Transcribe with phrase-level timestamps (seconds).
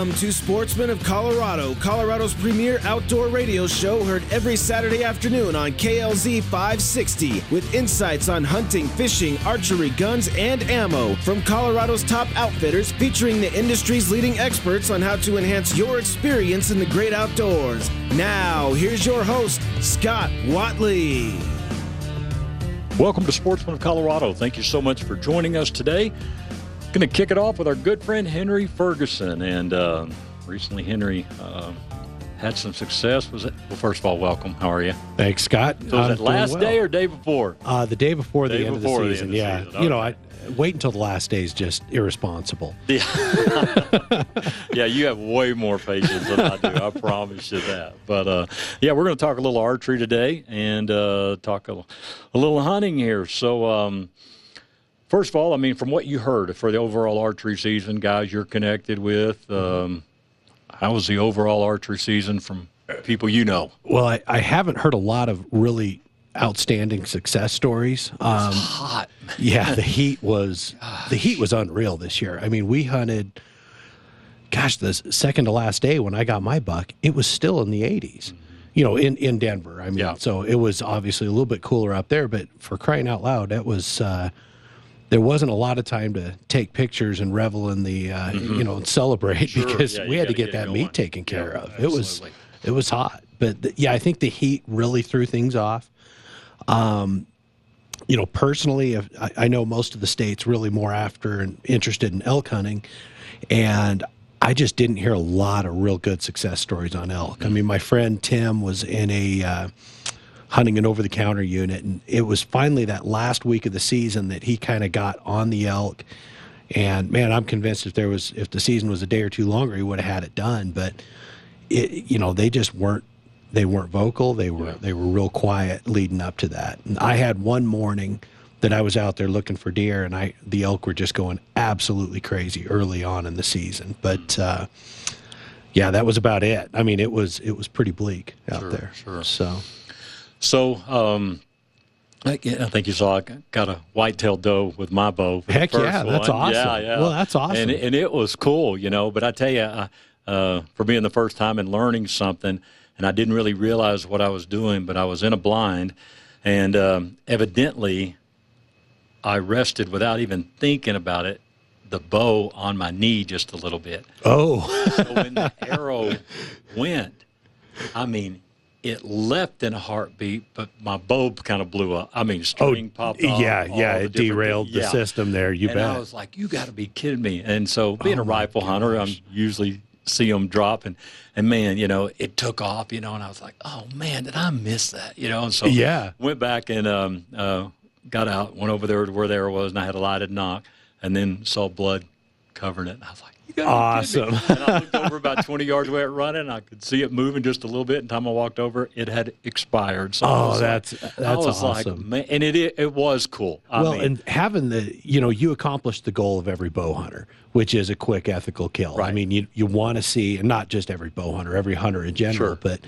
[0.00, 5.72] Welcome to Sportsman of Colorado, Colorado's premier outdoor radio show heard every Saturday afternoon on
[5.72, 12.92] KLZ 560 with insights on hunting, fishing, archery, guns, and ammo from Colorado's top outfitters
[12.92, 17.90] featuring the industry's leading experts on how to enhance your experience in the great outdoors.
[18.14, 21.38] Now, here's your host, Scott Watley.
[22.98, 24.32] Welcome to Sportsman of Colorado.
[24.32, 26.10] Thank you so much for joining us today.
[26.92, 29.42] Going to kick it off with our good friend Henry Ferguson.
[29.42, 30.06] And uh,
[30.44, 31.72] recently, Henry uh,
[32.36, 33.30] had some success.
[33.30, 33.54] Was it?
[33.68, 34.54] Well, first of all, welcome.
[34.54, 34.92] How are you?
[35.16, 35.76] Thanks, Scott.
[35.88, 37.56] So was I'm it last doing day or day before?
[37.64, 39.28] Uh, the day before Day the end before of the season.
[39.28, 39.82] of the yeah, season.
[39.84, 40.16] you know, I
[40.56, 42.74] wait until the last day is just irresponsible.
[42.88, 44.24] Yeah.
[44.72, 46.68] yeah, you have way more patience than I do.
[46.86, 47.94] I promise you that.
[48.06, 48.46] But uh,
[48.80, 51.84] yeah, we're going to talk a little archery today and uh, talk a, a
[52.38, 53.26] little hunting here.
[53.26, 54.08] So, um,
[55.10, 58.32] first of all, I mean, from what you heard for the overall archery season, guys
[58.32, 60.02] you're connected with, um,
[60.72, 62.68] how was the overall archery season from
[63.04, 63.72] people you know?
[63.84, 66.00] Well, I, I haven't heard a lot of really
[66.40, 68.10] outstanding success stories.
[68.20, 69.10] Um, Hot.
[69.38, 70.74] yeah, the heat was
[71.10, 72.38] the heat was unreal this year.
[72.40, 73.40] I mean, we hunted.
[74.52, 77.70] Gosh, the second to last day when I got my buck, it was still in
[77.70, 78.32] the 80s.
[78.74, 79.82] You know, in in Denver.
[79.82, 80.14] I mean, Yeah.
[80.14, 82.26] so it was obviously a little bit cooler up there.
[82.28, 84.00] But for crying out loud, that was.
[84.00, 84.30] Uh,
[85.10, 88.64] there wasn't a lot of time to take pictures and revel in the, uh, you
[88.64, 91.60] know, and celebrate because yeah, we had to get, get that meat taken care Yeah,
[91.60, 91.78] of.
[91.78, 92.22] It was,
[92.64, 95.90] it was hot, but th- yeah, I think the heat really threw things off.
[96.68, 97.26] Um,
[98.06, 101.60] you know, personally, if, I, I know most of the states really more after and
[101.64, 102.84] interested in elk hunting,
[103.50, 104.04] and
[104.42, 107.44] I just didn't hear a lot of real good success stories on elk.
[107.44, 109.68] I mean, my friend Tim was in a uh,
[110.50, 113.80] hunting an over the counter unit, and it was finally that last week of the
[113.80, 116.04] season that he kind of got on the elk.
[116.74, 119.46] And man, I'm convinced if there was if the season was a day or two
[119.46, 120.70] longer, he would have had it done.
[120.72, 121.02] But
[121.68, 123.04] it, you know, they just weren't
[123.52, 124.34] they weren't vocal.
[124.34, 126.78] They were they were real quiet leading up to that.
[126.84, 128.22] And I had one morning
[128.60, 131.40] that I was out there looking for deer, and I the elk were just going
[131.56, 133.96] absolutely crazy early on in the season.
[134.02, 134.66] But uh,
[135.72, 136.68] yeah, that was about it.
[136.74, 138.90] I mean, it was it was pretty bleak out Sure, there.
[138.94, 139.24] sure.
[139.24, 139.56] So
[140.40, 141.40] So, um,
[142.24, 143.20] I, I think you saw I
[143.50, 145.42] got a white-tailed doe with my bow.
[145.48, 146.36] Heck yeah, that's one.
[146.36, 146.54] awesome.
[146.54, 146.98] Yeah, yeah.
[147.00, 147.56] Well, that's awesome.
[147.56, 149.10] And, and it was cool, you know.
[149.10, 149.88] But I tell you,
[150.26, 152.60] uh, for being the first time and learning something,
[152.98, 155.94] and I didn't really realize what I was doing, but I was in a blind,
[156.44, 158.16] and um, evidently,
[159.24, 161.40] I rested without even thinking about it.
[161.88, 164.04] The bow on my knee just a little bit.
[164.24, 164.60] oh,
[164.96, 166.12] So when the arrow
[166.76, 167.24] went,
[167.94, 168.42] I mean,
[168.82, 172.10] it left in a heartbeat, but my bulb kind of blew up.
[172.14, 173.38] I mean, string popped off.
[173.38, 174.88] Oh, yeah, yeah, it derailed the yeah.
[174.88, 175.52] system there.
[175.52, 175.90] You and bet.
[175.90, 178.62] I was like, "You got to be kidding me!" And so, being Oh, a rifle
[178.62, 180.96] hunter, I'm usually see them drop, and
[181.36, 184.24] and man, you know, it took off, you know, and I was like, "Oh man,
[184.24, 186.12] did I miss that?" You know, and so Yeah.
[186.18, 187.68] went back and um, uh,
[188.08, 190.64] got out, went over there to where there was, and I had a lighted nock,
[191.02, 192.06] and then saw blood
[192.54, 194.34] covering it, and I was like, "You got Awesome.
[194.48, 196.48] and I looked over about 20 yards away at running.
[196.50, 197.98] I could see it moving just a little bit.
[197.98, 200.14] And time I walked over, it had expired.
[200.14, 202.08] So Oh, that's- like, that's like, awesome.
[202.08, 203.60] man, and it it, it was cool.
[203.70, 206.94] I well, mean, and having the, you know, you accomplished the goal of every bow
[206.94, 209.00] hunter, which is a quick, ethical kill.
[209.00, 212.04] I mean, you you want to see, and not just every bow hunter, every hunter
[212.04, 212.58] in general, Sure.
[212.62, 212.80] but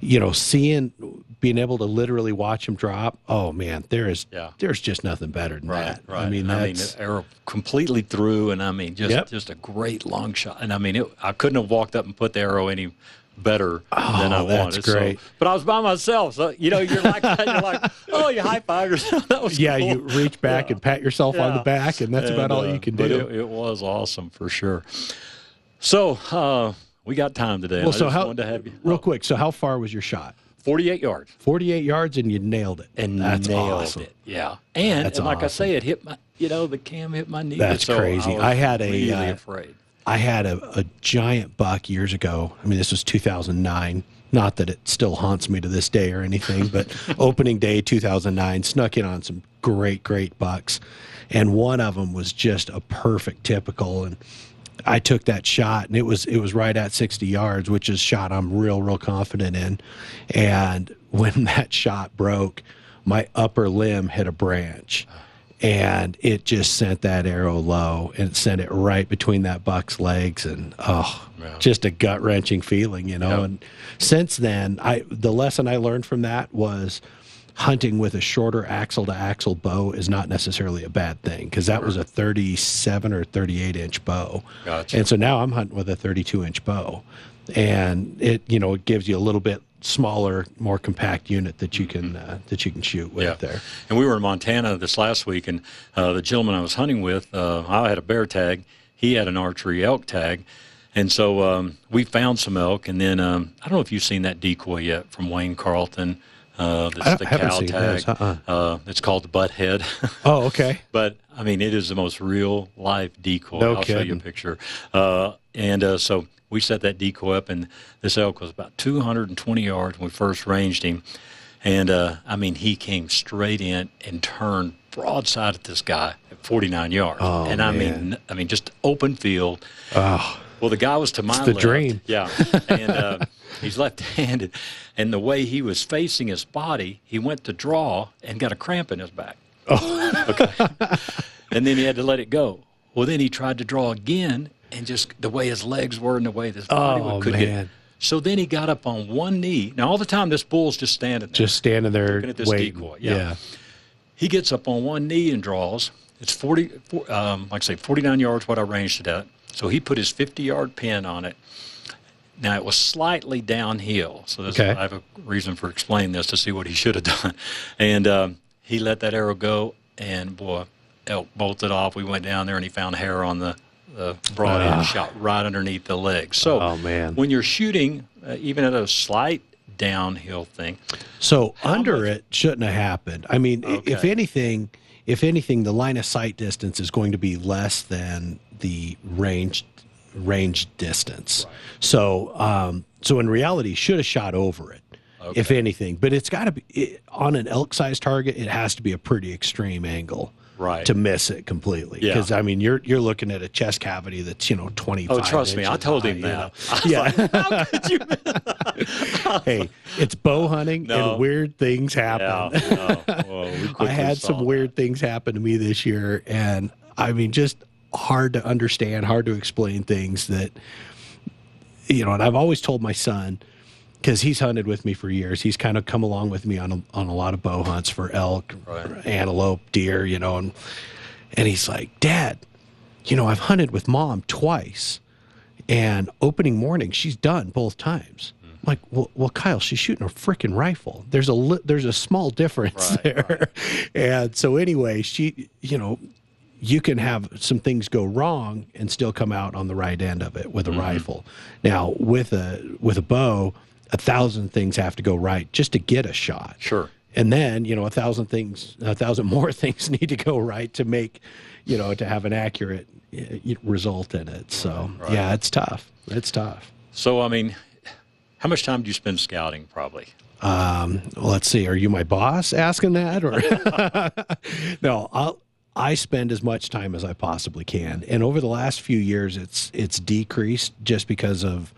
[0.00, 0.92] you know, seeing,
[1.40, 3.18] being able to literally watch them drop.
[3.28, 4.50] Oh man, there is, Yeah.
[4.58, 6.02] there's just nothing better than Right, that.
[6.06, 6.26] right.
[6.26, 9.28] I mean, I mean, arrow completely through, and I mean, just Yep.
[9.30, 10.58] just a great long shot.
[10.60, 12.90] And I mean, it, I couldn't have walked up and put the arrow any
[13.42, 15.16] better than I Oh, that's wanted.
[15.16, 17.38] So- but I was by myself, so you know, you're like that.
[17.46, 19.26] You're like, oh, you high five yourself.
[19.28, 19.88] That was yeah, cool.
[19.88, 22.72] you reach back and pat yourself on the back, and that's about And, all uh,
[22.72, 23.04] you can do.
[23.04, 24.84] It, it was awesome for sure.
[25.78, 26.72] So uh,
[27.04, 27.80] we got time today.
[27.80, 29.92] well, I so just how, wanted to have you real quick, so how far was
[29.92, 30.34] your shot?
[30.58, 32.88] 48 yards 48 yards, and you nailed it.
[32.96, 34.02] and that's nailed awesome.
[34.02, 34.14] it.
[34.24, 35.48] Yeah, and, and like I awesome.
[35.66, 36.16] say, it hit my.
[36.38, 37.56] You know, the cam hit my knee.
[37.56, 38.34] That's so crazy.
[38.36, 39.74] I, I had a, really uh, afraid.
[40.06, 42.52] I had a, a giant buck years ago.
[42.62, 44.02] I mean, this was 2009.
[44.32, 48.62] Not that it still haunts me to this day or anything, but opening day 2009,
[48.62, 50.80] snuck in on some great, great bucks.
[51.30, 54.04] And one of them was just a perfect typical.
[54.04, 54.16] And
[54.86, 57.96] I took that shot and it was, it was right at 60 yards, which is
[57.96, 59.80] a shot I'm real, real confident in.
[60.30, 62.62] And when that shot broke,
[63.04, 65.24] my upper limb hit a branch uh-huh.
[65.62, 70.46] And it just sent that arrow low and sent it right between that buck's legs
[70.46, 71.56] and oh Yeah.
[71.58, 73.44] just a gut wrenching feeling you know Yeah.
[73.44, 73.64] and
[73.98, 77.00] since then i the lesson i learned from that was
[77.54, 81.66] hunting with a shorter axle to axle bow is not necessarily a bad thing because
[81.66, 84.42] that was a 37 or 38 inch bow.
[84.64, 84.96] Gotcha.
[84.96, 87.02] And so now I'm hunting with a 32 inch bow.
[87.54, 91.78] And it, you know, it gives you a little bit smaller, more compact unit that
[91.78, 93.34] you can uh, that you can shoot with Yeah.
[93.34, 93.60] there.
[93.88, 95.62] And we were in Montana this last week, and
[95.96, 98.64] uh, the gentleman I was hunting with, uh, I had a bear tag.
[98.94, 100.44] He had an archery elk tag.
[100.94, 102.88] And so um, we found some elk.
[102.88, 106.20] And then um, I don't know if you've seen that decoy yet from Wayne Carlton.
[106.60, 107.96] Uh, I the haven't cow seen tag.
[107.96, 108.36] this, uh-uh.
[108.46, 109.82] Uh, it's called the butt head.
[110.24, 110.80] Oh, okay.
[110.92, 113.60] But I mean, it is the most real life decoy.
[113.60, 114.58] No I'll show you a picture.
[114.92, 117.66] Uh, and uh, so we set that decoy up, and
[118.02, 121.02] this elk was about 220 yards when we first ranged him.
[121.64, 126.44] And uh, I mean, he came straight in and turned broadside at this guy at
[126.44, 127.20] 49 yards.
[127.22, 128.10] Oh, and I man.
[128.10, 129.64] mean, I mean, just open field.
[129.94, 131.60] Oh, Well, the guy was to my the left.
[131.60, 132.00] dream.
[132.06, 132.28] Yeah,
[132.68, 133.18] and uh,
[133.60, 134.52] he's left-handed,
[134.96, 138.56] and the way he was facing his body, he went to draw and got a
[138.56, 139.36] cramp in his back.
[139.68, 140.50] Oh, okay.
[141.52, 142.60] and then he had to let it go.
[142.94, 146.26] Well, then he tried to draw again, and just the way his legs were and
[146.26, 147.40] the way his body Oh, could man.
[147.64, 147.68] get.
[148.02, 149.72] So then he got up on one knee.
[149.76, 151.34] Now all the time this bull's just standing there.
[151.34, 152.74] just standing there Looking at this waiting.
[152.74, 153.34] decoy, yeah.
[154.16, 155.90] He gets up on one knee and draws.
[156.20, 156.70] It's 40,
[157.08, 159.26] um, like I say, 49 yards what I ranged it at.
[159.54, 161.36] So he put his 50 yard pin on it.
[162.40, 164.22] Now it was slightly downhill.
[164.26, 164.70] So this, Okay.
[164.70, 167.34] I have a reason for explaining this to see what he should have done.
[167.78, 170.64] And um, he let that arrow go, and boy,
[171.06, 171.94] elk bolted off.
[171.94, 173.56] We went down there and he found hair on the,
[173.94, 176.34] the broad end, shot right underneath the leg.
[176.34, 176.60] So.
[176.60, 177.14] Oh, man.
[177.14, 179.42] when you're shooting, uh, even at a slight
[179.76, 180.78] downhill thing,
[181.18, 183.26] So under much- it shouldn't have happened.
[183.28, 184.70] I mean, i if anything,
[185.06, 189.64] if anything, the line of sight distance is going to be less than the range
[190.14, 191.46] range distance.
[191.80, 194.82] So, um, so in reality, should have shot over it,
[195.36, 195.96] if anything.
[195.96, 198.36] But it's got to be it, on an elk size target.
[198.36, 200.32] It has to be a pretty extreme angle.
[200.58, 200.84] Right.
[200.84, 202.12] To miss it completely, Yeah.
[202.12, 205.08] because I mean, you're you're looking at a chest cavity that's you know twenty.
[205.08, 206.52] Oh, trust me, I told him that.
[206.84, 207.64] Yeah.
[209.46, 211.12] hey, it's bow hunting No.
[211.12, 212.60] and weird things happen.
[212.60, 212.74] Yeah,
[213.06, 213.24] no.
[213.26, 214.44] Well, we I had some that.
[214.44, 217.56] weird things happen to me this year, and I mean, just
[217.94, 220.50] hard to understand, hard to explain things that,
[221.86, 222.12] you know.
[222.12, 223.40] And I've always told my son,
[224.00, 226.72] because he's hunted with me for years, he's kind of come along with me on
[226.72, 229.04] a, on a lot of bow hunts for elk, Right.
[229.06, 230.52] antelope, deer, you know, and
[231.34, 232.38] and he's like, Dad,
[233.04, 235.00] you know, I've hunted with mom twice,
[235.68, 238.32] and opening morning she's done both times.
[238.44, 241.04] I'm like, well, well, Kyle, she's shooting a freaking rifle.
[241.08, 243.48] There's a li- there's a small difference Right, there,
[243.94, 245.98] and so anyway, she, you know,
[246.60, 250.22] you can have some things go wrong and still come out on the right end
[250.22, 251.24] of it with a rifle.
[251.64, 253.54] Now, with a with a bow,
[253.92, 256.56] a thousand things have to go right just to get a shot.
[256.58, 256.90] Sure.
[257.16, 260.72] And then, you know, a thousand things, a thousand more things need to go right
[260.74, 261.20] to make,
[261.64, 262.86] you know, to have an accurate
[263.16, 264.52] uh, result in it.
[264.52, 265.12] So, right.
[265.12, 265.90] yeah, it's tough.
[266.06, 266.70] It's tough.
[266.92, 267.56] So, I mean,
[268.38, 269.66] how much time do you spend scouting?
[269.72, 270.08] Probably.
[270.42, 271.66] Um, well, let's see.
[271.66, 273.32] Are you my boss asking that, or
[274.82, 275.08] no?
[275.12, 275.40] I'll,
[275.80, 279.36] I spend as much time as I possibly can, and over the last few years,
[279.38, 281.72] it's it's decreased just because of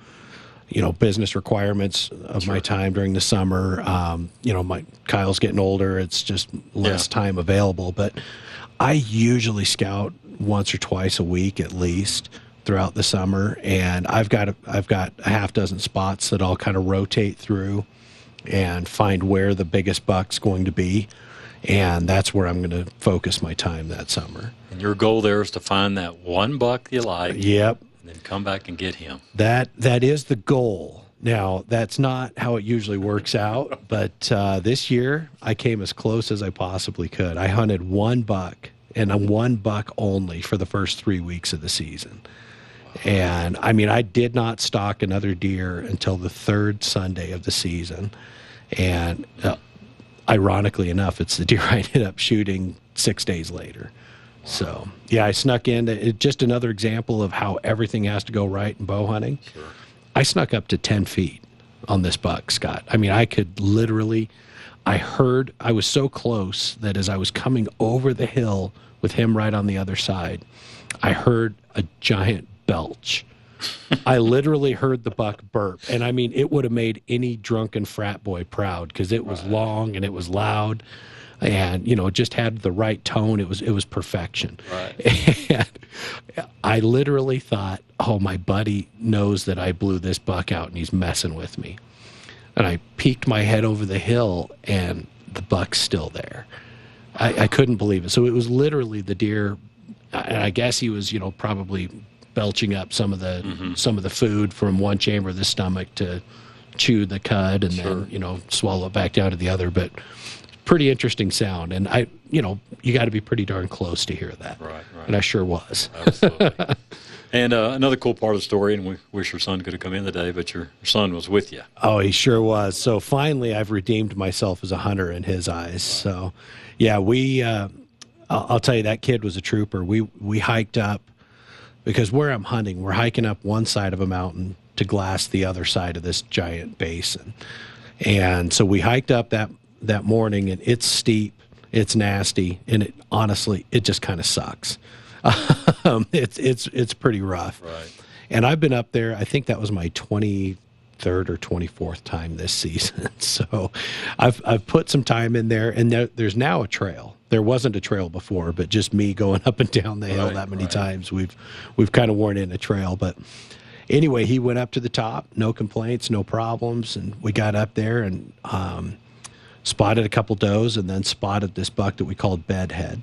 [0.69, 3.81] you know business requirements of my time during the summer.
[3.83, 7.13] Um, you know, my Kyle's getting older; it's just less Yeah.
[7.15, 7.93] time available.
[7.93, 8.15] But
[8.81, 12.29] I usually scout once or twice a week at least
[12.65, 16.56] throughout the summer, and I've got a, I've got a half dozen spots that I'll
[16.56, 17.87] kind of rotate through
[18.47, 21.06] and find where the biggest buck's going to be.
[21.65, 24.53] And that's where I'm going to focus my time that summer.
[24.71, 27.81] And your goal there is to find that one buck you like, Yep.
[28.01, 29.21] and then come back and get him.
[29.35, 31.05] That that is the goal.
[31.21, 35.93] Now that's not how it usually works out, but uh, this year I came as
[35.93, 37.37] close as I possibly could.
[37.37, 41.61] I hunted one buck and a one buck only for the first three weeks of
[41.61, 42.23] the season,
[43.05, 47.51] and I mean I did not stalk another deer until the third Sunday of the
[47.53, 48.11] season,
[48.77, 49.57] and uh,
[50.32, 53.91] ironically enough, it's the deer I ended up shooting six days later.
[54.44, 55.89] So yeah, I snuck in.
[55.89, 59.39] It, just another example of how everything has to go right in bow hunting.
[60.17, 61.43] I snuck up to ten feet
[61.86, 62.84] on this buck, Scott.
[62.89, 64.29] I mean, I could literally.
[64.84, 65.53] I heard.
[65.60, 69.55] I was so close that as I was coming over the hill with him right
[69.55, 70.44] on the other side,
[71.03, 73.24] I heard a giant belch.
[74.07, 77.85] I literally heard the buck burp, and I mean, it would have made any drunken
[77.85, 80.83] frat boy proud because it was long and it was loud,
[81.41, 83.41] and you know, it just had the right tone.
[83.41, 84.59] It was it was perfection.
[84.71, 85.51] Right.
[85.51, 85.69] And
[86.65, 90.93] I literally thought, oh, my buddy knows that I blew this buck out, and he's
[90.93, 91.79] messing with me.
[92.57, 96.47] And I peeked my head over the hill, and the buck's still there.
[97.17, 98.11] I, I couldn't believe it.
[98.11, 99.57] So it was literally the deer,
[100.13, 101.91] and I guess he was, you know, probably
[102.34, 103.74] belching up some of the mm-hmm.
[103.74, 106.22] some of the food from one chamber of the stomach to
[106.77, 107.94] chew the cud and sure.
[107.94, 109.70] then you know swallow it back down to the other.
[109.70, 109.91] But
[110.65, 114.15] pretty interesting sound, and I, you know, you got to be pretty darn close to
[114.15, 114.60] hear that.
[114.60, 115.06] Right, right.
[115.06, 115.91] And I sure was.
[116.06, 116.74] Absolutely.
[117.32, 119.81] and uh, another cool part of the story, and we wish your son could have
[119.81, 121.62] come in today, but your, your son was with you.
[121.82, 122.77] Oh, he sure was.
[122.79, 125.82] So finally, I've redeemed myself as a hunter in his eyes.
[125.82, 126.32] So,
[126.79, 127.43] yeah, we.
[127.43, 127.69] Uh,
[128.31, 129.84] I'll, I'll tell you that kid was a trooper.
[129.84, 131.03] We we hiked up
[131.84, 135.44] because where I'm hunting, we're hiking up one side of a mountain to glass the
[135.44, 137.34] other side of this giant basin.
[138.01, 139.51] And so we hiked up that
[139.82, 141.34] that morning and it's steep,
[141.72, 144.79] it's nasty, and it honestly it just kind of sucks.
[145.84, 147.60] um, it's it's it's pretty rough.
[147.62, 147.93] Right.
[148.31, 149.15] And I've been up there.
[149.15, 150.56] I think that was my 23rd
[151.05, 153.08] or 24th time this season.
[153.19, 153.70] so
[154.19, 157.17] I've I've put some time in there, and there, there's now a trail.
[157.32, 160.34] There wasn't a trail before, but just me going up and down the hill right,
[160.34, 160.70] that many right.
[160.70, 161.34] times, we've
[161.77, 162.94] we've kind of worn in a trail.
[162.94, 163.17] But
[163.89, 167.72] anyway, he went up to the top, no complaints, no problems, and we got up
[167.72, 168.98] there and um,
[169.62, 173.01] spotted a couple does, and then spotted this buck that we called Bedhead.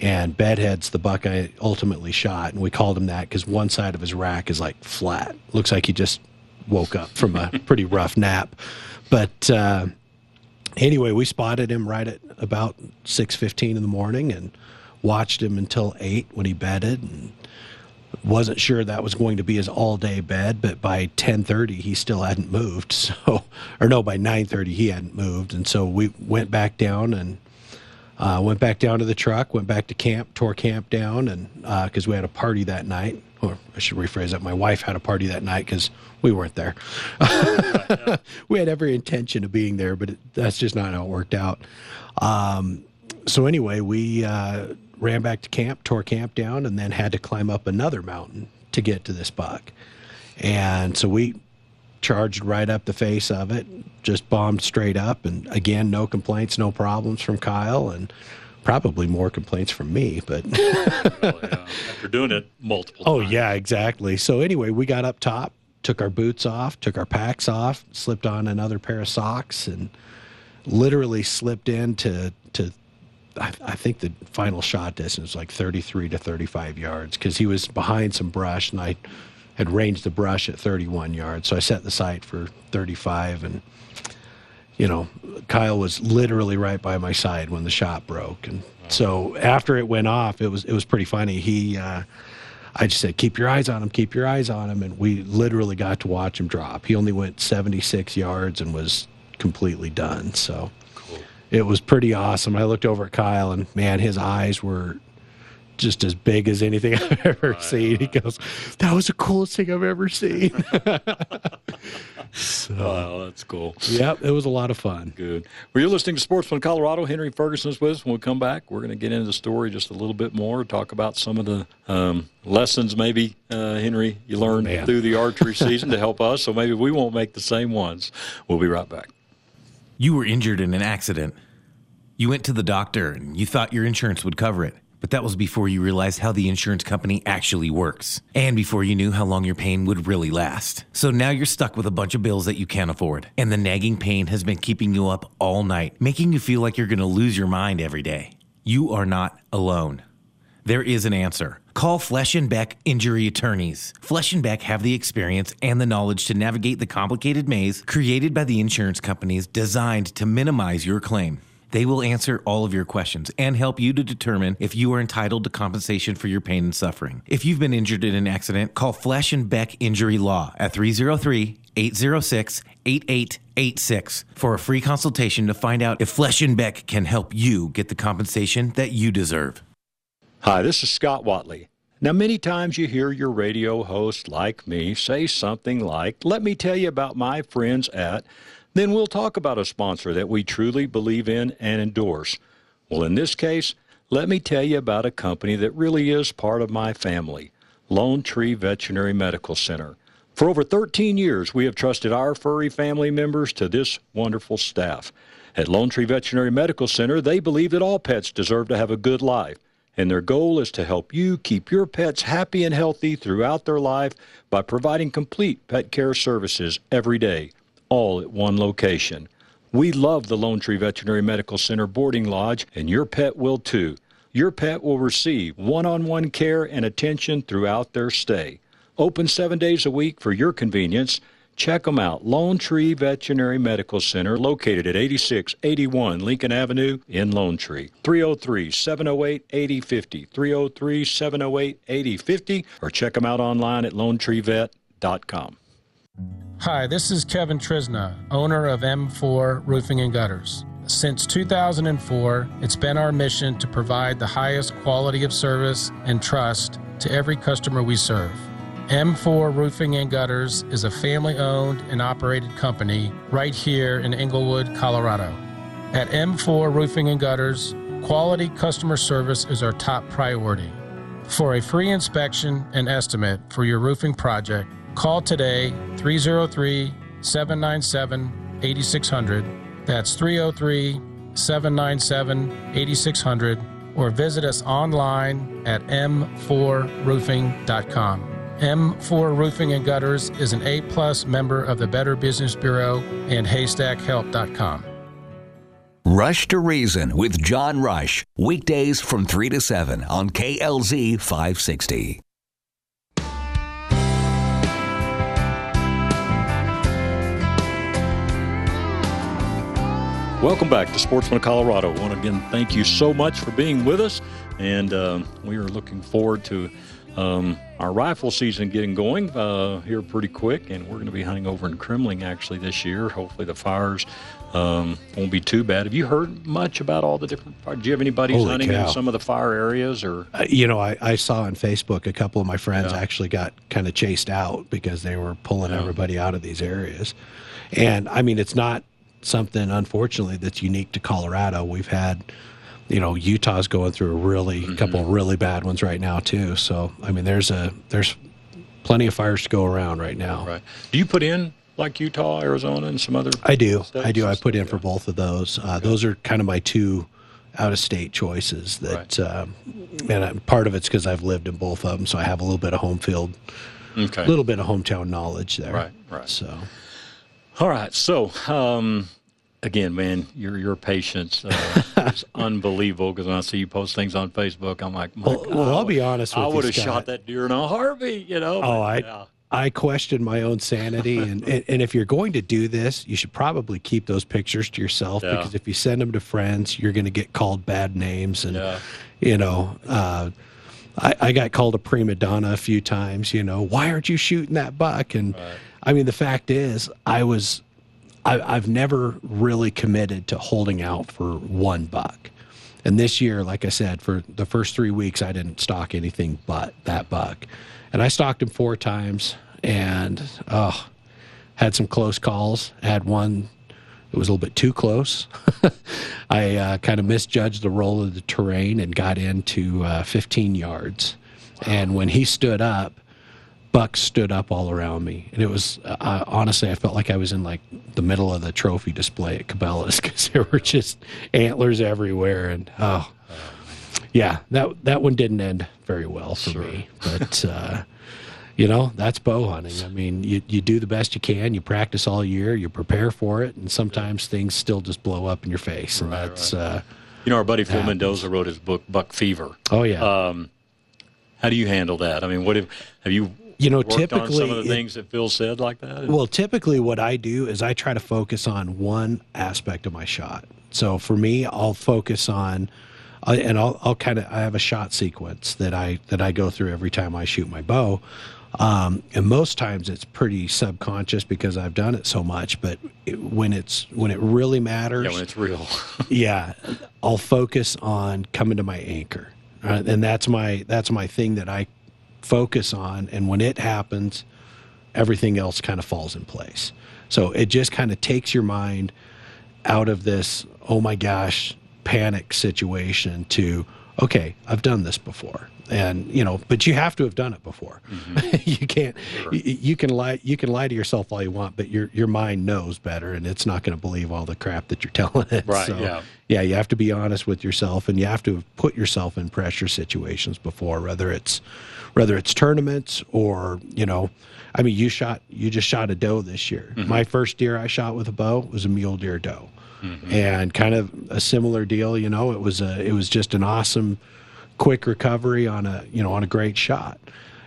[0.00, 3.96] And Bedhead's the buck I ultimately shot, and we called him that because one side
[3.96, 5.34] of his rack is like flat.
[5.52, 6.20] Looks like he just
[6.68, 8.54] woke up from a pretty rough nap.
[9.10, 9.86] But uh,
[10.76, 14.50] anyway, we spotted him right at about six fifteen in the morning, and
[15.02, 17.32] watched him until eight when he bedded, and
[18.24, 21.94] wasn't sure that was going to be his all day bed, but by 10:30 he
[21.94, 22.92] still hadn't moved.
[23.26, 23.44] So,
[23.80, 27.38] or no, by 9:30 he hadn't moved, and so we went back down and
[28.18, 31.52] uh, went back down to the truck, went back to camp, tore camp down, and
[31.84, 34.82] because uh, we had a party that night, or I should rephrase that, my wife
[34.82, 35.90] had a party that night because
[36.22, 36.74] we weren't there.
[38.48, 41.34] we had every intention of being there, but it, that's just not how it worked
[41.34, 41.60] out.
[42.20, 42.84] Um,
[43.26, 47.18] so anyway, we uh, ran back to camp, tore camp down, and then had to
[47.18, 49.72] climb up another mountain to get to this buck.
[50.38, 51.34] And so we
[52.00, 53.66] charged right up the face of it,
[54.02, 55.24] just bombed straight up.
[55.24, 58.12] And again, no complaints, no problems from Kyle, and
[58.66, 60.20] probably more complaints from me.
[60.26, 60.58] But well,
[61.22, 61.66] oh, yeah.
[61.88, 63.32] after doing it multiple oh, times.
[63.32, 64.16] yeah, exactly.
[64.16, 65.52] So anyway, we got up top,
[65.84, 69.88] took our boots off, took our packs off, slipped on another pair of socks, and
[70.66, 72.72] literally slipped into to
[73.40, 77.46] I, I, think the final shot distance was like 33 to 35 yards because he
[77.46, 78.96] was behind some brush and I
[79.54, 81.46] had ranged the brush at 31 yards.
[81.48, 83.62] So I set the sight for 35 and
[84.76, 85.08] you know,
[85.48, 88.46] Kyle was literally right by my side when the shot broke.
[88.46, 91.40] And so after it went off, it was it was pretty funny.
[91.40, 92.02] He uh,
[92.78, 94.82] I just said, keep your eyes on him, keep your eyes on him.
[94.82, 96.84] And we literally got to watch him drop.
[96.84, 100.34] He only went 76 yards and was completely done.
[100.34, 101.18] So cool.
[101.50, 102.54] it was pretty awesome.
[102.54, 104.98] I looked over at Kyle and man, his eyes were
[105.76, 107.98] just as big as anything I've ever right, seen.
[107.98, 108.38] He goes,
[108.78, 110.50] "That was the coolest thing I've ever seen."
[112.32, 113.74] so, wow, that's cool.
[113.82, 115.12] Yep, it was a lot of fun.
[115.16, 115.46] Good.
[115.72, 117.04] Well, you're listening to Sportsman of Colorado.
[117.04, 118.04] Henry Ferguson's with us.
[118.04, 120.34] When we come back, we're going to get into the story just a little bit
[120.34, 125.00] more, talk about some of the um, lessons maybe, uh, Henry, you learned oh, through
[125.00, 126.42] the archery season to help us.
[126.42, 128.12] So maybe we won't make the same ones.
[128.48, 129.08] We'll be right back.
[129.98, 131.34] You were injured in an accident.
[132.16, 134.74] You went to the doctor and you thought your insurance would cover it.
[135.00, 138.94] But that was before you realized how the insurance company actually works, and before you
[138.94, 140.84] knew how long your pain would really last.
[140.92, 143.56] So now you're stuck with a bunch of bills that you can't afford, and the
[143.56, 147.06] nagging pain has been keeping you up all night, making you feel like you're to
[147.06, 148.32] lose your mind every day.
[148.64, 150.02] You are not alone.
[150.64, 151.60] There is an answer.
[151.74, 153.94] Call Flesh and Beck Injury Attorneys.
[154.00, 158.34] Flesh and Beck have the experience and the knowledge to navigate the complicated maze created
[158.34, 161.40] by the insurance companies designed to minimize your claim.
[161.70, 165.00] They will answer all of your questions and help you to determine if you are
[165.00, 167.22] entitled to compensation for your pain and suffering.
[167.26, 171.58] If you've been injured in an accident, call Flesh and Beck Injury Law at 303
[171.76, 177.34] 806 8886 for a free consultation to find out if Flesh and Beck can help
[177.34, 179.62] you get the compensation that you deserve.
[180.40, 181.68] Hi, this is Scott Watley.
[181.98, 186.54] Now, many times you hear your radio host like me say something like, Let me
[186.54, 188.24] tell you about my friends at
[188.78, 192.38] then we'll talk about a sponsor that we truly believe in and endorse.
[192.90, 193.74] Well, in this case,
[194.10, 197.52] let me tell you about a company that really is part of my family
[197.88, 199.96] Lone Tree Veterinary Medical Center.
[200.34, 205.12] For over 13 years, we have trusted our furry family members to this wonderful staff.
[205.56, 208.96] At Lone Tree Veterinary Medical Center, they believe that all pets deserve to have a
[208.96, 209.58] good life,
[209.96, 213.80] and their goal is to help you keep your pets happy and healthy throughout their
[213.80, 214.12] life
[214.50, 217.52] by providing complete pet care services every day
[217.88, 219.28] all at one location.
[219.72, 223.96] We love the Lone Tree Veterinary Medical Center boarding lodge, and your pet will too.
[224.32, 228.60] Your pet will receive one on one care and attention throughout their stay.
[228.98, 231.20] Open seven days a week for your convenience.
[231.56, 232.26] Check them out.
[232.26, 237.90] Lone Tree Veterinary Medical Center, located at 8681 Lincoln Avenue in Lone Tree.
[238.04, 240.24] 303 708 8050.
[240.26, 242.66] 303 708 8050.
[242.82, 245.56] Or check them out online at lonetreevet.com.
[246.66, 250.64] Hi, this is Kevin Trisna, owner of M4 Roofing and Gutters.
[250.86, 256.80] Since 2004, it's been our mission to provide the highest quality of service and trust
[256.98, 258.32] to every customer we serve.
[258.88, 264.74] M4 Roofing and Gutters is a family owned and operated company right here in Englewood,
[264.74, 265.32] Colorado.
[265.92, 270.72] At M4 Roofing and Gutters, quality customer service is our top priority.
[271.28, 279.44] For a free inspection and estimate for your roofing project, call today 303 797 8600.
[279.86, 281.00] That's 303
[281.34, 283.60] 797 8600
[283.94, 288.32] or visit us online at m4roofing.com.
[288.58, 293.46] M4 Roofing and Gutters is an A plus member of the Better Business Bureau and
[293.46, 294.84] HaystackHelp.com.
[296.06, 302.20] Rush to Reason with John Rush, weekdays from 3 to 7 on KLZ 560.
[310.42, 311.92] Welcome back to Sportsman of Colorado.
[311.92, 314.20] I want to again thank you so much for being with us,
[314.58, 316.70] and um, we are looking forward to
[317.16, 321.22] um, our rifle season getting going uh, here pretty quick, and we're going to be
[321.22, 323.08] hunting over in Kremling actually this year.
[323.08, 324.04] Hopefully, the fires
[324.52, 325.86] um, won't be too bad.
[325.86, 327.56] Have you heard much about all the different?
[327.64, 328.86] Do you have anybody Holy hunting cow.
[328.86, 332.06] in some of the fire areas, or Uh, you know, I, I saw on Facebook
[332.06, 332.98] a couple of my friends Yeah.
[333.00, 337.14] actually got kind of chased out because they were pulling everybody out of these areas.
[337.72, 338.84] And I mean, it's not
[339.26, 341.64] something, unfortunately, that's unique to Colorado.
[341.64, 342.22] We've had,
[342.88, 344.76] you know, Utah's going through a really Mm-hmm.
[344.76, 346.56] couple of really bad ones right now too.
[346.56, 348.16] So I mean, there's a there's
[348.84, 350.46] plenty of fires to go around right now.
[350.46, 350.62] right?
[350.92, 353.30] Do you put in like Utah, Arizona, and some other?
[353.42, 353.84] I do.
[353.94, 354.26] I do.
[354.26, 355.58] I put in for both of those.
[355.62, 357.06] Uh, those are kind of my two
[357.58, 358.78] out of state choices.
[358.78, 359.54] That, um,
[360.08, 362.40] and I, part of it's because I've lived in both of them, so I have
[362.40, 363.36] a little bit of home field,
[363.98, 364.24] Okay.
[364.24, 365.72] a little bit of hometown knowledge there.
[365.72, 366.28] Right, right.
[366.28, 366.58] So
[367.58, 367.92] All right.
[367.94, 369.08] So, um,
[369.66, 371.82] again, man, your your patience uh,
[372.14, 373.12] is unbelievable.
[373.12, 375.84] Because when I see you post things on Facebook, I'm like, Well- God, well, I'll
[375.84, 378.28] be honest I with you, would have shot that deer in a heartbeat.
[378.28, 378.62] You know.
[378.62, 379.24] Oh, I yeah.
[379.48, 383.14] I question my own sanity, and, and and if you're going to do this, you
[383.16, 385.36] should probably keep those pictures to yourself Yeah.
[385.36, 388.56] because if you send them to friends, you're going to get called bad names, and
[388.56, 388.78] Yeah.
[389.20, 389.76] you know.
[389.86, 390.30] Uh,
[390.98, 393.34] I, I got called a prima donna a few times.
[393.34, 395.14] You know, why aren't you shooting that buck?
[395.14, 395.36] And
[395.82, 397.60] I mean, the fact is, I was,
[398.26, 402.30] I, I've never really committed to holding out for one buck.
[402.84, 406.38] And this year, like I said, for the first three weeks, I didn't stalk anything
[406.46, 407.46] but that buck.
[407.92, 410.88] And I stalked him four times and oh,
[411.54, 412.72] had some close calls.
[412.82, 413.48] Had one
[414.12, 415.26] it was a little bit too close.
[416.30, 420.54] I uh, kind of misjudged the roll of the terrain and got into uh, 15
[420.54, 421.16] yards.
[421.62, 423.00] And when he stood up,
[423.76, 427.18] bucks stood up all around me, and it was uh, honestly I felt like I
[427.18, 427.60] was in like
[427.94, 430.96] the middle of the trophy display at Cabela's because there were just
[431.34, 433.12] antlers everywhere, and oh,
[434.14, 437.44] yeah, that that one didn't end very well for me, but.
[437.44, 437.82] Uh,
[438.58, 439.84] you know that's bow hunting.
[439.84, 441.52] I mean you, you do the best you can.
[441.52, 442.54] You practice all year.
[442.54, 443.54] You prepare for it.
[443.54, 446.00] And sometimes things still just blow up in your face.
[446.00, 446.80] And that's uh
[447.26, 449.58] You know, our buddy Phil Mendoza wrote his book Buck Fever.
[449.70, 450.00] oh yeah.
[450.02, 450.48] Um,
[451.42, 452.24] how do you handle that?
[452.24, 452.68] I mean, what have
[453.00, 453.30] have you?
[453.58, 456.08] You know, on some typically of the it- things that Phil said like that.
[456.08, 460.04] Well, typically what I do is I try to focus on one aspect of my
[460.04, 460.44] shot.
[460.70, 462.68] So for me, I'll focus on,
[463.22, 466.32] I- and I'll, I'll kind of I have a shot sequence that I that I
[466.32, 468.00] go through every time I shoot my bow,
[468.58, 472.60] um, and most times it's pretty subconscious because I've done it so much.
[472.60, 475.66] But it, when it's when it really matters, yeah, when it's real.
[476.08, 476.52] yeah
[477.02, 479.28] i'll focus on coming to my anchor
[479.64, 481.66] uh, and that's my that's my thing that i
[482.26, 484.24] focus on and when it happens
[484.96, 486.72] everything else kind of falls in place.
[487.08, 488.92] So it just kind of takes your mind
[489.64, 493.64] out of this oh my gosh panic situation to
[494.00, 495.48] okay i've done this before.
[495.68, 497.80] And you know but you have to have done it before.
[497.90, 498.36] Mm-hmm.
[498.44, 498.96] You can't
[499.32, 502.06] you, you can lie you can lie to yourself all you want but your your
[502.06, 505.28] mind knows better and it's not going to believe all the crap that you're telling
[505.30, 505.44] it.
[505.46, 506.02] Right, so yeah.
[506.28, 509.16] yeah you have to be honest with yourself and you have to have put yourself
[509.16, 511.40] in pressure situations before whether it's
[511.96, 514.10] whether it's tournaments or you know
[514.54, 516.88] i mean you shot you just shot a doe this year Mm-hmm.
[516.88, 519.48] my first deer i shot with a bow was a mule deer doe
[519.82, 520.12] mm-hmm.
[520.12, 521.96] and kind of a similar deal.
[521.96, 523.98] You know, it was a it was just an awesome,
[524.58, 526.98] quick recovery on a you know on a great shot,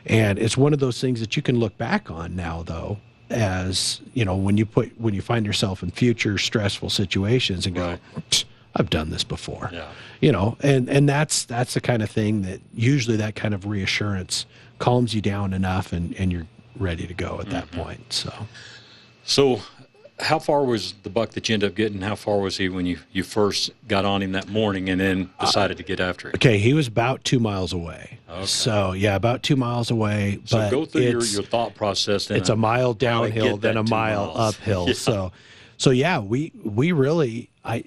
[0.06, 2.98] and it's one of those things that you can look back on now though
[3.30, 7.76] as you know when you put when you find yourself in future stressful situations and
[7.76, 7.98] go.
[8.16, 8.46] Right.
[8.80, 9.70] I've done this before.
[9.74, 9.90] Yeah.
[10.22, 13.66] You know, and and that's that's the kind of thing that usually that kind of
[13.66, 14.46] reassurance
[14.80, 17.82] calms you down enough and and you're ready to go at that mm-hmm.
[17.82, 18.14] point.
[18.14, 18.34] So
[19.24, 19.62] So
[20.20, 22.02] how far was the buck that you ended up getting?
[22.02, 25.30] How far was he when you, you first got on him that morning and then
[25.40, 26.36] uh, decided uh, to get after him?
[26.36, 28.20] Okay, he was about two miles away.
[28.30, 28.46] Okay.
[28.46, 30.40] So yeah, about two miles away.
[30.46, 32.28] So but go through your, your thought process.
[32.28, 34.56] Then it's a mile downhill, then a mile miles.
[34.56, 34.86] uphill.
[34.88, 34.94] yeah.
[34.94, 35.32] So,
[35.78, 37.86] so yeah, we we really I,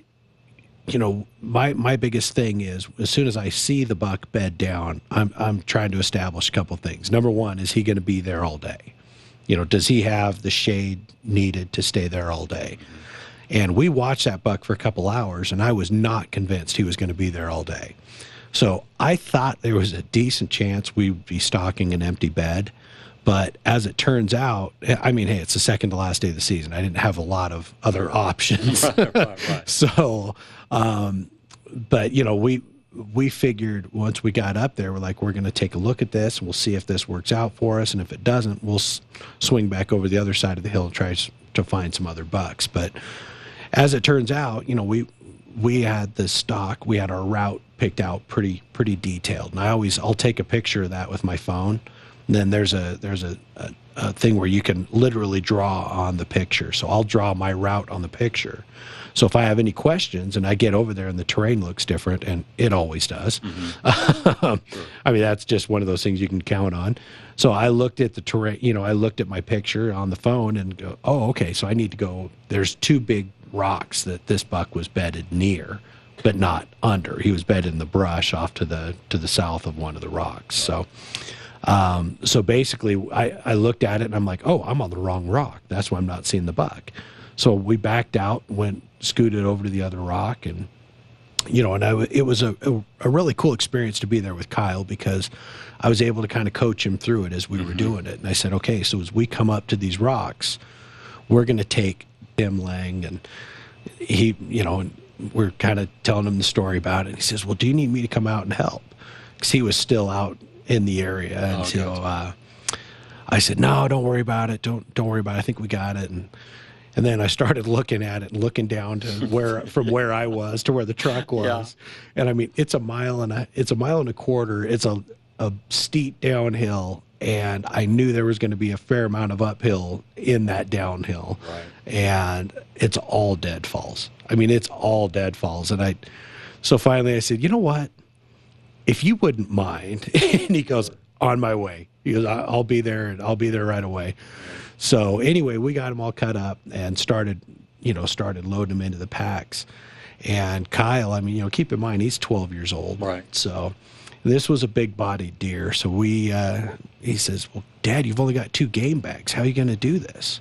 [0.86, 4.58] you know, my my biggest thing is as soon as I see the buck bed
[4.58, 7.10] down, I'm I'm trying to establish a couple things.
[7.10, 8.94] Number one, is he going to be there all day?
[9.46, 12.78] You know, does he have the shade needed to stay there all day?
[13.50, 16.84] And we watched that buck for a couple hours, and I was not convinced he
[16.84, 17.94] was going to be there all day.
[18.52, 22.72] So I thought there was a decent chance we'd be stalking an empty bed.
[23.24, 26.34] But as it turns out, I mean, hey, it's the second to last day of
[26.34, 26.72] the season.
[26.72, 28.82] I didn't have a lot of other options.
[28.82, 29.68] right, right, right.
[29.68, 30.34] so,
[30.72, 31.30] um,
[31.70, 32.62] but you know, we
[33.14, 36.02] we figured once we got up there, we're like, we're going to take a look
[36.02, 36.42] at this.
[36.42, 39.00] We'll see if this works out for us, and if it doesn't, we'll s-
[39.38, 41.14] swing back over the other side of the hill and try
[41.54, 42.66] to find some other bucks.
[42.66, 42.92] But
[43.72, 45.06] as it turns out, you know, we
[45.60, 49.68] we had the stalk, we had our route picked out pretty pretty detailed, and I
[49.68, 51.80] always I'll take a picture of that with my phone.
[52.26, 56.16] And then there's a there's a, a, a thing where you can literally draw on
[56.16, 56.72] the picture.
[56.72, 58.64] So I'll draw my route on the picture
[59.14, 61.84] so if I have any questions and I get over there and the terrain looks
[61.84, 64.46] different, and it always does, mm-hmm.
[64.46, 64.60] sure.
[65.04, 66.96] I mean, that's just one of those things you can count on.
[67.36, 70.16] So I looked at the terrain, you know, I looked at my picture on the
[70.16, 72.30] phone and go, oh, okay, so I need to go.
[72.48, 75.80] There's two big rocks that this buck was bedded near
[76.22, 77.18] but not under.
[77.18, 80.00] He was bedded in the brush off to the to the south of one of
[80.00, 80.56] the rocks.
[80.56, 80.86] So,
[81.64, 84.96] um, so basically, I, I looked at it and I'm like, oh, I'm on the
[84.96, 85.62] wrong rock.
[85.68, 86.92] That's why I'm not seeing the buck.
[87.36, 90.68] So we backed out, went scooted over to the other rock, and
[91.48, 94.34] you know, and I, it was a, a, a really cool experience to be there
[94.34, 95.30] with Kyle because
[95.80, 97.68] I was able to kind of coach him through it as we mm-hmm.
[97.68, 98.20] were doing it.
[98.20, 100.58] And I said, okay, so as we come up to these rocks,
[101.28, 103.20] we're going to take Tim Lang and
[103.98, 104.88] he, you know,
[105.32, 107.10] we're kind of telling him the story about it.
[107.10, 108.82] And he says, well, do you need me to come out and help?
[109.34, 111.38] Because he was still out in the area.
[111.38, 112.32] And oh, so uh,
[113.28, 114.62] I said, no, don't worry about it.
[114.62, 115.38] Don't, don't worry about it.
[115.38, 116.10] I think we got it.
[116.10, 116.28] And
[116.94, 120.26] and then I started looking at it and looking down to where from where I
[120.26, 121.76] was to where the truck was.
[122.16, 122.20] Yeah.
[122.22, 124.64] And I mean, it's a mile and a it's a mile and a quarter.
[124.64, 125.02] It's a
[125.38, 129.40] a steep downhill and I knew there was going to be a fair amount of
[129.40, 131.38] uphill in that downhill.
[131.48, 131.64] Right.
[131.86, 134.10] And it's all dead falls.
[134.28, 135.96] I mean, it's all dead falls and I
[136.60, 137.90] so finally I said, "You know what?
[138.86, 143.06] If you wouldn't mind." and he goes, "On my way." He goes, "I'll be there
[143.06, 144.14] and I'll be there right away."
[144.82, 147.40] So anyway, we got them all cut up and started,
[147.78, 149.64] you know, started loading them into the packs.
[150.24, 153.22] And Kyle, I mean, you know, keep in mind he's 12 years old, right?
[153.32, 153.74] So
[154.24, 155.72] this was a big bodied deer.
[155.72, 159.32] So we, uh, he says, "Well, Dad, you've only got two game bags.
[159.32, 160.40] How are you going to do this?"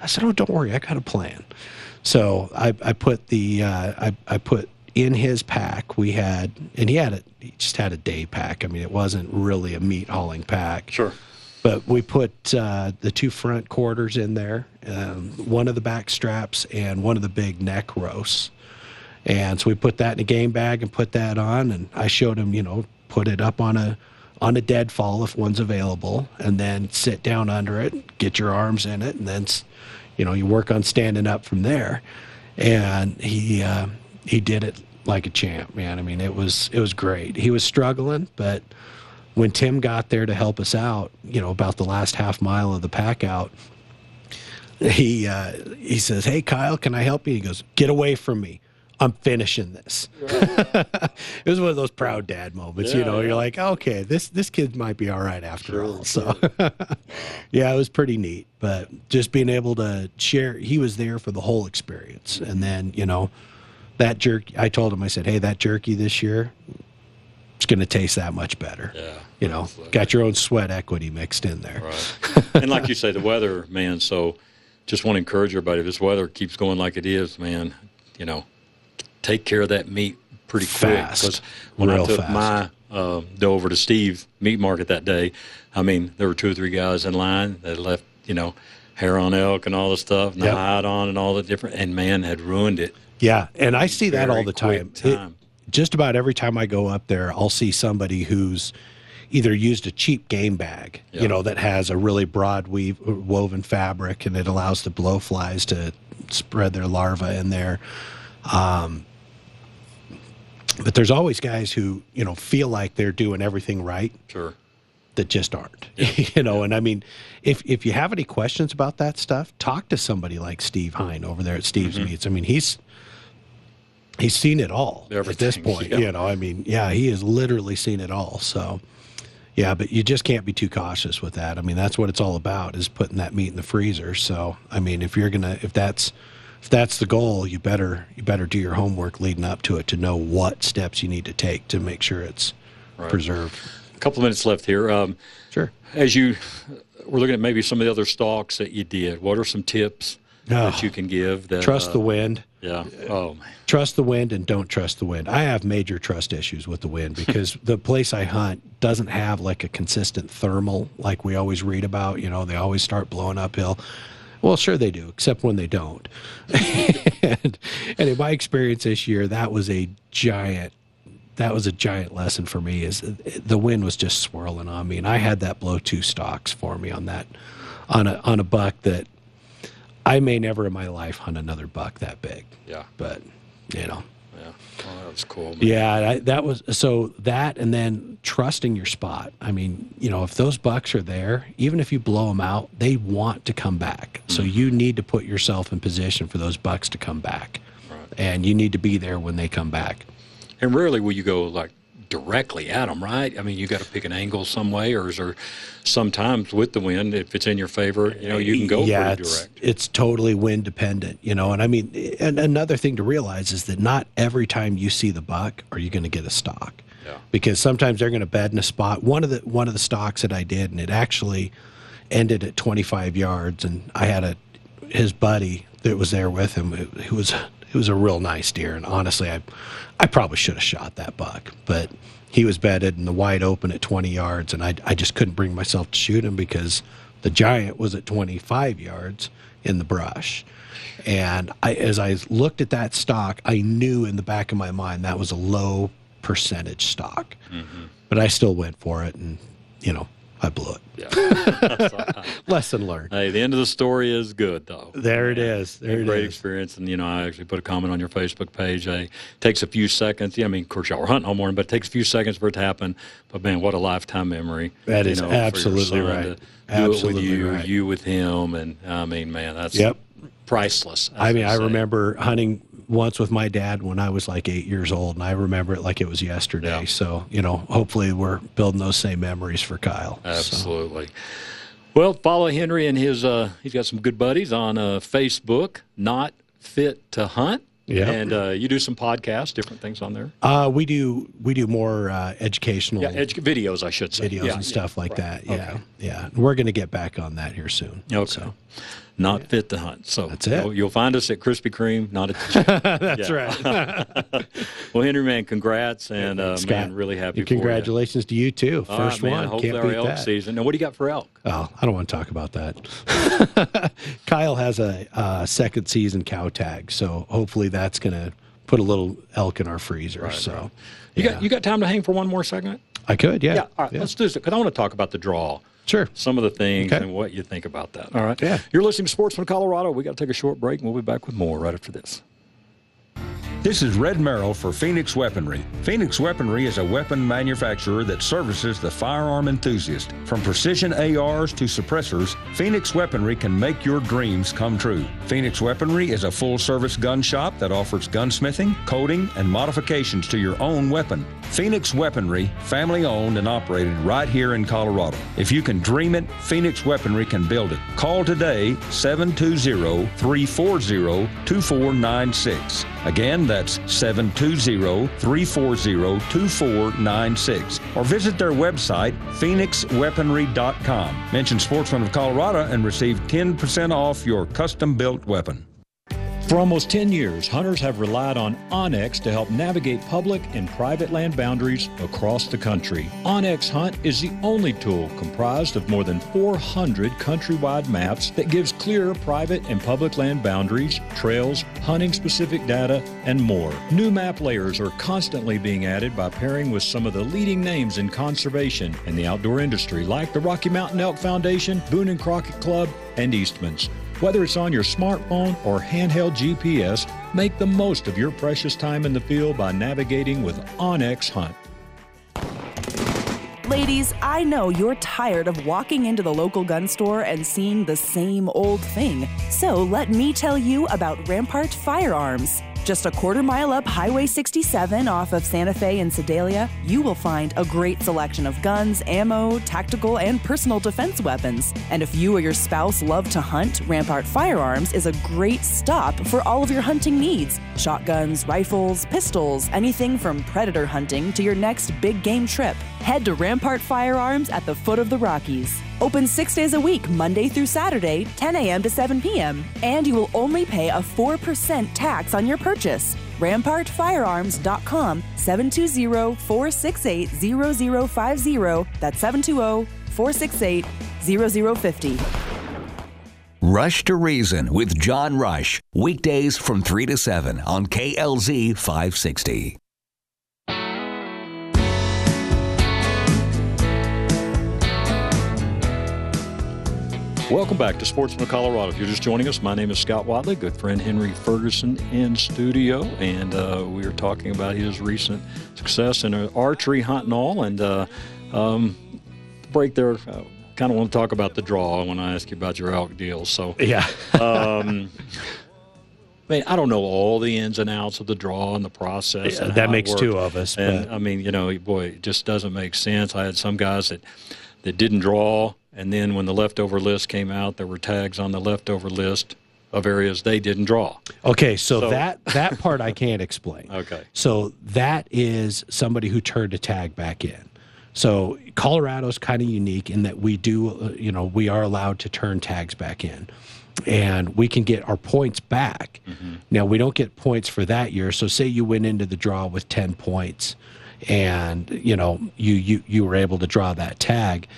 [0.00, 1.44] I said, "Oh, don't worry, I got a plan."
[2.04, 6.88] So I, I put the, uh, I, I put in his pack we had, and
[6.88, 8.64] he had it, he just had a day pack.
[8.64, 10.92] I mean, it wasn't really a meat hauling pack.
[10.92, 11.12] Sure.
[11.62, 16.10] But we put uh, the two front quarters in there, um, one of the back
[16.10, 18.50] straps, and one of the big neck roasts.
[19.24, 21.70] And so we put that in a game bag and put that on.
[21.70, 23.96] And I showed him, you know, put it up on a
[24.40, 28.84] on a deadfall if one's available, and then sit down under it, get your arms
[28.84, 29.46] in it, and then,
[30.16, 32.02] you know, you work on standing up from there.
[32.56, 33.86] And he uh,
[34.26, 36.00] he did it like a champ, man.
[36.00, 37.36] I mean, it was it was great.
[37.36, 38.64] He was struggling, but
[39.34, 42.74] when Tim got there to help us out, you know, about the last half mile
[42.74, 43.50] of the pack out,
[44.78, 48.40] he uh, he says, "Hey, Kyle, can I help you?" He goes, "Get away from
[48.40, 48.60] me."
[49.02, 50.08] I'm finishing this.
[50.20, 53.18] it was one of those proud dad moments, yeah, you know.
[53.18, 53.26] Yeah.
[53.26, 56.04] You're like, okay, this this kid might be all right after sure, all.
[56.04, 56.38] So,
[57.50, 58.46] yeah, it was pretty neat.
[58.60, 62.38] But just being able to share, he was there for the whole experience.
[62.38, 63.30] And then, you know,
[63.98, 64.44] that jerk.
[64.56, 66.52] I told him, I said, hey, that jerky this year,
[67.62, 68.90] it's going to taste that much better.
[68.92, 69.14] Yeah.
[69.38, 71.80] You know, got your own sweat equity mixed in there.
[71.80, 72.14] Right.
[72.54, 74.00] and like you say, the weather, man.
[74.00, 74.36] So
[74.86, 77.72] just want to encourage everybody if this weather keeps going like it is, man,
[78.18, 78.44] you know,
[79.22, 81.22] take care of that meat pretty fast.
[81.22, 81.40] Because
[81.76, 82.32] when Real I took fast.
[82.32, 85.30] my uh, over to Steve Meat Market that day,
[85.72, 88.54] I mean, there were two or three guys in line that left, you know,
[88.94, 90.52] hair on elk and all the stuff, and Yep.
[90.52, 92.96] the hide on and all the different, and man had ruined it.
[93.20, 94.90] Yeah, and I see that all the time.
[94.90, 95.36] Time.
[95.72, 98.72] Just about every time I go up there, I'll see somebody who's
[99.30, 101.22] either used a cheap game bag, Yeah.
[101.22, 105.64] you know, that has a really broad weave, woven fabric and it allows the blowflies
[105.66, 105.92] to
[106.30, 107.80] spread their larvae in there.
[108.52, 109.06] Um,
[110.84, 114.54] but there's always guys who, you know, feel like they're doing everything right Sure.
[115.14, 115.88] that just aren't.
[116.36, 117.02] you know, and I mean,
[117.42, 121.24] if if you have any questions about that stuff, talk to somebody like Steve Hine
[121.24, 122.04] over there at Steve's Mm-hmm.
[122.10, 122.26] Meats.
[122.26, 122.78] I mean, he's
[124.22, 125.88] he's seen it all at this point.
[125.88, 125.98] yeah.
[125.98, 128.38] You know, I mean, yeah, he has literally seen it all.
[128.38, 128.80] So,
[129.56, 131.58] yeah, but you just can't be too cautious with that.
[131.58, 134.14] I mean, that's what it's all about is putting that meat in the freezer.
[134.14, 136.12] So, I mean, if you're gonna, if that's
[136.62, 139.86] if that's the goal, you better you better do your homework leading up to it
[139.88, 142.54] to know what steps you need to take to make sure it's
[143.08, 143.58] preserved.
[143.96, 144.90] A couple of minutes left here.
[144.90, 145.16] Um,
[145.50, 145.70] Sure.
[145.94, 146.36] as you
[147.04, 149.20] we're looking at maybe some of the other stalks that you did.
[149.20, 150.78] What are some tips that Oh.
[150.82, 151.48] you can give?
[151.48, 152.42] That, Trust uh, the wind.
[152.60, 152.84] Yeah.
[153.08, 153.48] Oh man.
[153.66, 155.28] trust the wind and don't trust the wind.
[155.28, 159.40] I have major trust issues with the wind because the place I hunt doesn't have
[159.40, 162.20] like a consistent thermal like we always read about.
[162.20, 163.78] You know, they always start blowing uphill.
[164.42, 166.08] Well, sure they do, except when they don't.
[167.22, 167.58] and,
[167.98, 170.72] and in my experience this year, that was a giant.
[171.36, 172.82] That was a giant lesson for me.
[172.84, 176.52] Is the wind was just swirling on me, and I had that blow two stalks
[176.52, 177.26] for me on that,
[177.88, 179.06] on a on a buck that
[180.04, 182.84] I may never in my life hunt another buck that big Yeah.
[182.96, 183.22] but
[183.74, 184.02] you know
[184.38, 184.52] Yeah.
[184.86, 185.50] Oh, that was cool.
[185.50, 185.58] man.
[185.60, 190.22] yeah I, that was so that and then trusting your spot i mean you know
[190.24, 193.78] if those bucks are there even if you blow them out they want to come
[193.78, 194.58] back so mm-hmm.
[194.58, 197.60] you need to put yourself in position for those bucks to come back
[198.18, 200.04] and you need to be there when they come back
[200.60, 201.70] And rarely will you go like
[202.12, 203.36] directly at them, right?
[203.38, 205.34] I mean, you got to pick an angle some way, or is there
[205.82, 209.06] sometimes with the wind, if it's in your favor, you know, you can go yeah,
[209.14, 209.58] pretty it's, direct.
[209.62, 211.52] it's totally wind dependent, you know.
[211.54, 215.10] And I mean, and another thing to realize is that not every time you see
[215.10, 216.74] the buck are you going to get a stalk,
[217.06, 217.16] Yeah.
[217.30, 219.02] because sometimes they're going to bed in a spot.
[219.02, 221.50] One of the one of the stalks that I did, and it actually
[222.10, 224.36] ended at 25 yards, and I had a
[224.88, 226.74] his buddy that was there with him.
[226.74, 227.34] It was
[227.72, 229.42] it was a real nice deer, and honestly, I
[229.98, 231.90] I probably should have shot that buck, but
[232.30, 235.34] he was bedded in the wide open at 20 yards, and I I just couldn't
[235.34, 236.82] bring myself to shoot him because
[237.22, 239.30] the giant was at 25 yards
[239.64, 240.44] in the brush.
[241.06, 244.70] And I, as I looked at that stalk, I knew in the back of my
[244.70, 247.36] mind that was a low percentage stalk.
[247.50, 247.84] Mm-hmm.
[248.08, 249.38] But I still went for it, and
[249.80, 250.08] you know,
[250.44, 250.80] I blew it.
[250.96, 252.24] Yeah.
[252.48, 253.12] Lesson learned.
[253.12, 254.90] hey, the end of the story is good, though.
[254.92, 255.78] There it is.
[255.78, 256.34] There it Great is.
[256.34, 258.88] experience, and you know, I actually put a comment on your Facebook page.
[258.88, 260.36] It takes a few seconds.
[260.36, 262.02] Yeah, I mean, of course, y'all were hunting all morning, but it takes a few
[262.04, 262.96] seconds for it to happen.
[263.28, 264.72] But man, what a lifetime memory!
[264.86, 266.38] That is know, absolutely right.
[266.68, 267.66] Absolutely you, right.
[267.66, 269.96] you with him, and I mean, man, that's Yep.
[270.46, 271.10] priceless.
[271.16, 271.62] I mean, I say.
[271.64, 275.32] remember hunting once with my dad when I was like eight years old, and I
[275.32, 276.80] remember it like it was yesterday.
[276.80, 276.84] Yeah.
[276.84, 280.20] So, you know, hopefully we're building those same memories for Kyle.
[280.22, 281.08] So, Absolutely.
[281.94, 283.24] Well, follow Henry and his.
[283.24, 285.78] Uh, he's got some good buddies on uh, Facebook.
[285.96, 287.62] Not fit to hunt.
[287.86, 288.08] Yeah.
[288.10, 290.30] And uh, you do some podcasts, different things on there.
[290.40, 294.28] uh, we do we do more uh, educational Yeah, edu- videos, I should say.
[294.28, 295.16] videos Yeah, and yeah, stuff like right.
[295.18, 295.46] that.
[295.46, 295.80] Yeah, Okay.
[295.98, 296.28] yeah.
[296.34, 298.02] We're going to get back on that here soon.
[298.10, 298.30] Okay.
[298.30, 298.54] So,
[299.18, 300.06] Not fit to hunt.
[300.06, 300.64] So That's it.
[300.64, 304.46] You'll, you'll find us at Krispy Kreme, not at the that's right.
[304.92, 307.36] Well, Henry, man, congrats, and uh, Scott, man, really happy.
[307.36, 307.44] for you.
[307.46, 308.84] congratulations to you too.
[308.88, 309.32] All right, First man.
[309.32, 309.44] one.
[309.48, 310.18] Hopefully Can't our elk that.
[310.18, 310.54] season.
[310.54, 311.28] Now, what do you got for elk?
[311.44, 313.92] Oh, I don't want to talk about that.
[314.26, 318.32] Kyle has a uh, second season cow tag, so hopefully that's going to
[318.66, 320.30] put a little elk in our freezer.
[320.30, 320.70] so,
[321.14, 321.32] You yeah.
[321.32, 322.80] got you got time to hang for one more segment?
[323.08, 323.54] I could, yeah.
[323.54, 323.60] Yeah.
[323.78, 323.92] All right.
[323.92, 325.60] Let's do this because I want to talk about the draw.
[325.86, 326.08] Sure.
[326.14, 327.02] some of the things Okay.
[327.02, 328.14] and what you think about that.
[328.14, 328.40] All right.
[328.40, 328.58] Yeah.
[328.72, 329.90] You're listening to Sportsman of Colorado.
[329.90, 331.90] We got to take a short break, and we'll be back with more right after
[331.92, 332.22] this.
[333.62, 335.64] This is Red Merrill for Phoenix Weaponry.
[335.82, 340.12] Phoenix Weaponry is a weapon manufacturer that services the firearm enthusiast.
[340.24, 345.06] From precision ARs to suppressors, Phoenix Weaponry can make your dreams come true.
[345.28, 350.38] Phoenix Weaponry is a full service gun shop that offers gunsmithing, coating, and modifications to
[350.38, 351.24] your own weapon.
[351.42, 355.16] Phoenix Weaponry, family owned and operated right here in Colorado.
[355.36, 357.78] If you can dream it, Phoenix Weaponry can build it.
[357.94, 362.86] Call today 720 340 2496.
[363.04, 367.80] Again, that's 720 340 2496.
[367.96, 371.28] Or visit their website, phoenixweaponry.com.
[371.32, 375.66] Mention Sportsman of Colorado and receive 10% off your custom built weapon.
[376.48, 381.10] For almost 10 years, hunters have relied on onX to help navigate public and private
[381.10, 383.08] land boundaries across the country.
[383.24, 388.72] onX Hunt is the only tool comprised of more than 400 countrywide maps that gives
[388.72, 393.72] clear private and public land boundaries, trails, hunting specific data, and more.
[393.90, 397.96] New map layers are constantly being added by pairing with some of the leading names
[397.96, 402.60] in conservation and the outdoor industry, like the Rocky Mountain Elk Foundation, Boone and Crockett
[402.60, 403.88] Club, and Eastman's.
[404.22, 409.04] Whether it's on your smartphone or handheld GPS, make the most of your precious time
[409.04, 411.56] in the field by navigating with onX Hunt.
[413.68, 417.96] Ladies, I know you're tired of walking into the local gun store and seeing the
[417.96, 419.28] same old thing.
[419.50, 422.62] So let me tell you about Rampart Firearms.
[422.84, 427.14] Just a quarter mile up Highway 67 off of Santa Fe and Sedalia, you will
[427.14, 431.72] find a great selection of guns, ammo, tactical, and personal defense weapons.
[431.90, 436.14] And if you or your spouse love to hunt, Rampart Firearms is a great stop
[436.26, 441.54] for all of your hunting needs shotguns, rifles, pistols, anything from predator hunting to your
[441.54, 442.76] next big game trip.
[442.98, 445.80] Head to Rampart Firearms at the foot of the Rockies.
[446.02, 448.82] Open six days a week, Monday through Saturday, 10 a.m.
[448.82, 449.64] to 7 p.m.
[449.84, 453.16] And you will only pay a 4% tax on your purchase.
[453.38, 458.90] RampartFirearms.com 720 468 0050.
[458.98, 460.84] That's 720 468
[461.22, 462.18] 0050.
[463.60, 465.80] Rush to Reason with John Rush.
[465.94, 469.76] Weekdays from 3 to 7 on KLZ 560.
[477.52, 478.90] Welcome back to Sportsman of Colorado.
[478.90, 482.34] If you're just joining us, my name is Scott Wadley, good friend Henry Ferguson in
[482.34, 485.42] studio, and uh, we are talking about his recent
[485.74, 487.64] success in archery, hunt, and all.
[487.64, 488.06] And uh,
[488.54, 488.96] um,
[489.70, 490.44] break there, uh,
[490.76, 493.18] kind of want to talk about the draw when I ask you about your elk
[493.18, 493.44] deal.
[493.44, 494.06] So yeah.
[494.40, 495.10] um,
[496.48, 498.90] I mean, I don't know all the ins and outs of the draw and the
[498.90, 499.58] process.
[499.58, 500.78] Yeah, and that makes two of us.
[500.78, 501.14] And but.
[501.14, 503.34] I mean, you know, boy, it just doesn't make sense.
[503.34, 504.24] I had some guys that
[504.82, 508.52] that didn't draw and then when the leftover list came out, there were tags on
[508.52, 509.56] the leftover list
[509.92, 511.18] of areas they didn't draw.
[511.44, 513.88] Okay, so, so that that part I can't explain.
[513.92, 514.24] Okay.
[514.32, 517.68] So that is somebody who turned a tag back in.
[518.14, 522.28] So Colorado's kind of unique in that we do, you know, we are allowed to
[522.28, 523.48] turn tags back in.
[524.06, 526.20] And we can get our points back.
[526.26, 526.54] Mm-hmm.
[526.70, 528.32] Now, we don't get points for that year.
[528.32, 530.76] So, say you went into the draw with 10 points
[531.28, 534.68] and, you know, you, you, you were able to draw that tag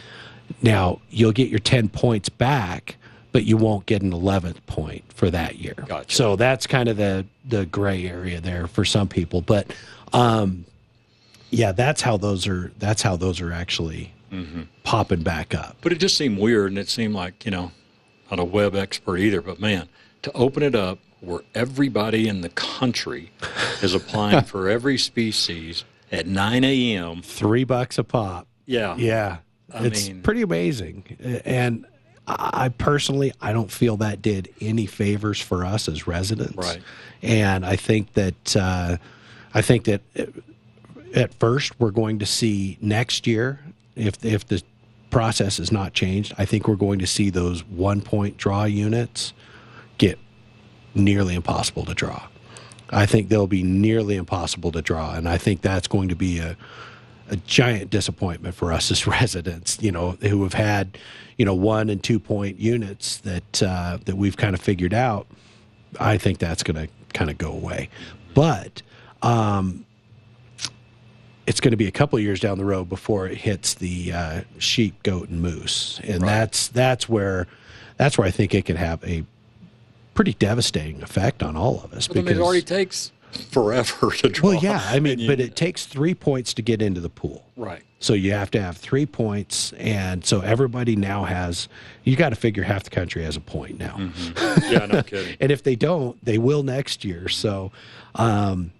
[0.62, 2.96] now, you'll get your 10 points back,
[3.33, 5.74] but you won't get an 11th point for that year.
[5.87, 6.14] Gotcha.
[6.14, 9.40] So that's kind of the, the gray area there for some people.
[9.40, 9.74] But
[10.12, 10.64] um,
[11.50, 14.62] yeah, that's how those are, that's how those are actually mm-hmm.
[14.83, 15.76] popping back up.
[15.80, 16.70] But it just seemed weird.
[16.70, 17.72] And it seemed like, you know,
[18.30, 19.88] not a web expert either, but man,
[20.22, 23.30] to open it up where everybody in the country
[23.83, 27.22] is applying for every species at 9 a.m.
[27.22, 28.46] Three bucks a pop.
[28.66, 28.96] Yeah.
[28.96, 29.38] Yeah.
[29.72, 31.42] I it's mean, pretty amazing.
[31.44, 31.87] And
[32.27, 36.57] I personally, I don't feel that did any favors for us as residents.
[36.57, 36.81] Right.
[37.22, 38.96] And I think that, uh,
[39.53, 40.00] I think that
[41.14, 43.61] at first we're going to see next year,
[43.96, 44.62] if if the
[45.11, 49.33] process is not changed, I think we're going to see those one point draw units
[49.98, 50.18] get
[50.94, 52.27] nearly impossible to draw.
[52.90, 56.38] I think they'll be nearly impossible to draw, and I think that's going to be
[56.38, 56.57] a
[57.29, 60.99] a giant disappointment for us as residents, you know, who have had,
[61.38, 65.27] you know, one and two point units that uh, that we've kind of figured out.
[66.01, 67.88] I think that's going to kind of go away,
[68.35, 68.83] but
[69.23, 69.87] um,
[71.47, 74.40] it's going to be a couple years down the road before it hits the uh,
[74.59, 76.29] sheep, goat, and moose, and right.
[76.29, 77.47] that's that's where
[77.97, 79.25] that's where I think it could have a
[80.14, 82.09] pretty devastating effect on all of us.
[82.09, 83.12] Because it already takes
[83.50, 84.50] forever to draw.
[84.50, 87.44] Well, yeah, I mean, but it takes three points to get into the pool.
[87.57, 87.83] Right.
[87.98, 91.68] So you have to have three points, and so everybody now has.
[92.05, 93.96] You got to figure half the country has a point now.
[93.96, 94.70] Mm-hmm.
[94.72, 95.37] Yeah, no kidding.
[95.40, 97.29] and if they don't, they will next year.
[97.29, 97.72] So.
[98.14, 98.72] Um,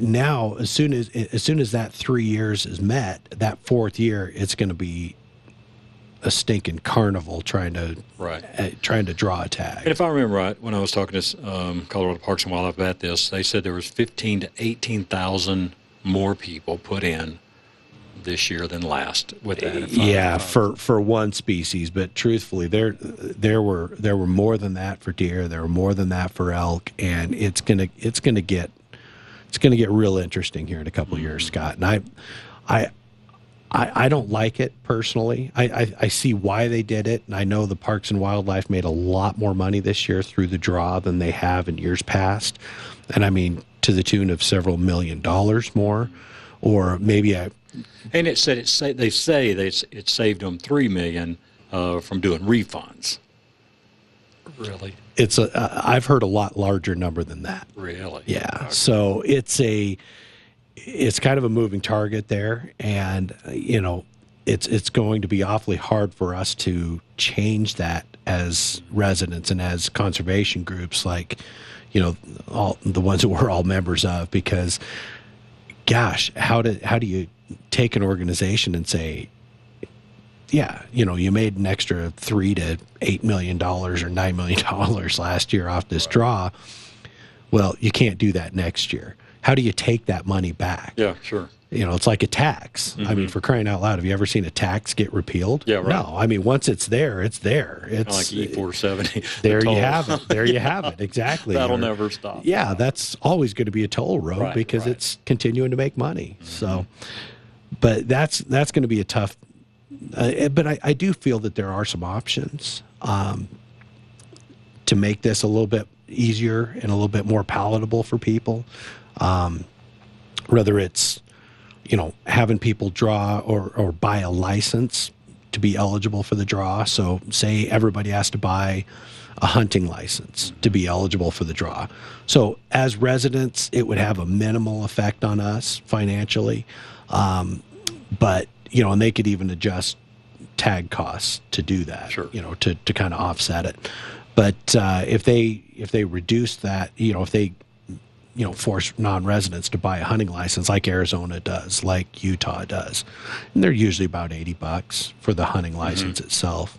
[0.00, 4.32] now, as soon as as soon as that three years is met, that fourth year,
[4.34, 5.16] it's going to be
[6.22, 9.78] a stinking carnival trying to right uh, trying to draw a tag.
[9.78, 12.76] And if I remember right, when I was talking to um, Colorado Parks and Wildlife
[12.76, 17.38] about this, they said there was fifteen to eighteen thousand more people put in
[18.22, 19.90] this year than last with that.
[19.90, 25.02] Yeah, for for one species, but truthfully, there there were there were more than that
[25.02, 25.48] for deer.
[25.48, 28.70] There were more than that for elk, and it's gonna it's gonna get
[29.48, 31.24] it's gonna get real interesting here in a couple mm-hmm.
[31.24, 31.76] years, Scott.
[31.76, 32.00] And I
[32.68, 32.90] I
[33.72, 35.52] I, I don't like it personally.
[35.54, 38.68] I, I, I see why they did it, and I know the Parks and Wildlife
[38.68, 42.02] made a lot more money this year through the draw than they have in years
[42.02, 42.58] past,
[43.14, 46.10] and I mean to the tune of several million dollars more,
[46.60, 47.50] or maybe I.
[48.12, 51.38] And it said it say they say they it saved them three million
[51.70, 53.18] uh, from doing refunds.
[54.58, 54.94] Really?
[55.16, 55.56] It's a.
[55.56, 57.68] Uh, I've heard a lot larger number than that.
[57.76, 58.22] Really?
[58.26, 58.48] Yeah.
[58.54, 58.66] Okay.
[58.70, 59.96] So it's a
[60.86, 64.04] it's kind of a moving target there, and you know,
[64.46, 69.60] it's it's going to be awfully hard for us to change that as residents and
[69.60, 71.38] as conservation groups, like
[71.92, 72.16] you know,
[72.48, 74.78] all the ones that we're all members of, because,
[75.86, 77.26] gosh, how do how do you
[77.70, 79.28] take an organization and say,
[80.50, 84.60] yeah, you know, you made an extra three to eight million dollars or nine million
[84.64, 86.50] dollars last year off this draw.
[87.50, 90.94] Well, you can't do that next year how do you take that money back?
[90.96, 91.48] Yeah, sure.
[91.70, 92.92] You know, it's like a tax.
[92.92, 93.00] Mm-hmm.
[93.02, 93.32] I mean, mm-hmm.
[93.32, 95.62] for crying out loud, have you ever seen a tax get repealed?
[95.68, 95.88] Yeah, right.
[95.88, 97.86] No, I mean, once it's there, it's there.
[97.88, 99.22] It's like E four seventy.
[99.42, 100.28] There you have it.
[100.28, 101.00] There you have it.
[101.00, 101.54] Exactly.
[101.54, 102.40] That'll or, never stop.
[102.44, 104.92] Yeah, that's always going to be a toll road right, because right.
[104.92, 106.36] it's continuing to make money.
[106.40, 106.44] Mm-hmm.
[106.44, 106.86] So,
[107.80, 109.36] but that's that's going to be a tough.
[110.16, 113.48] Uh, but I, I, do feel that there are some options um,
[114.86, 118.64] to make this a little bit easier and a little bit more palatable for people.
[119.20, 119.64] Um,
[120.46, 121.20] whether it's
[121.84, 125.10] you know having people draw or, or buy a license
[125.52, 126.84] to be eligible for the draw.
[126.84, 128.84] So say everybody has to buy
[129.38, 131.88] a hunting license to be eligible for the draw.
[132.26, 136.66] So as residents, it would have a minimal effect on us financially,
[137.08, 137.62] um,
[138.18, 139.96] but you know, and they could even adjust
[140.56, 142.12] tag costs to do that.
[142.12, 142.28] Sure.
[142.32, 143.76] You know, to to kind of offset it.
[144.34, 147.52] But uh, if they if they reduce that, you know, if they
[148.34, 153.04] you know force non-residents to buy a hunting license like Arizona does, like Utah does,
[153.54, 155.80] and they're usually about eighty bucks for the hunting mm-hmm.
[155.80, 156.26] license mm-hmm.
[156.26, 156.78] itself.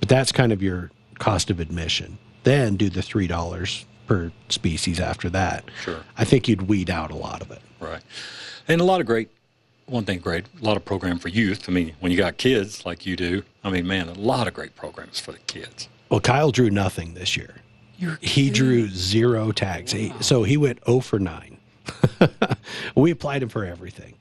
[0.00, 2.18] But that's kind of your cost of admission.
[2.44, 5.64] Then do the three dollars per species after that.
[5.82, 7.60] Sure, I think you'd weed out a lot of it.
[7.80, 8.02] Right,
[8.68, 9.30] and a lot of great.
[9.86, 11.68] One thing great, a lot of program for youth.
[11.68, 14.54] I mean, when you got kids like you do, I mean, man, a lot of
[14.54, 15.88] great programs for the kids.
[16.08, 17.56] Well, Kyle drew nothing this year.
[18.02, 18.52] You're he kidding.
[18.52, 19.94] drew zero tags.
[19.94, 20.00] Wow.
[20.00, 21.56] He, so he went 0 for 9.
[22.96, 24.14] we applied him for everything.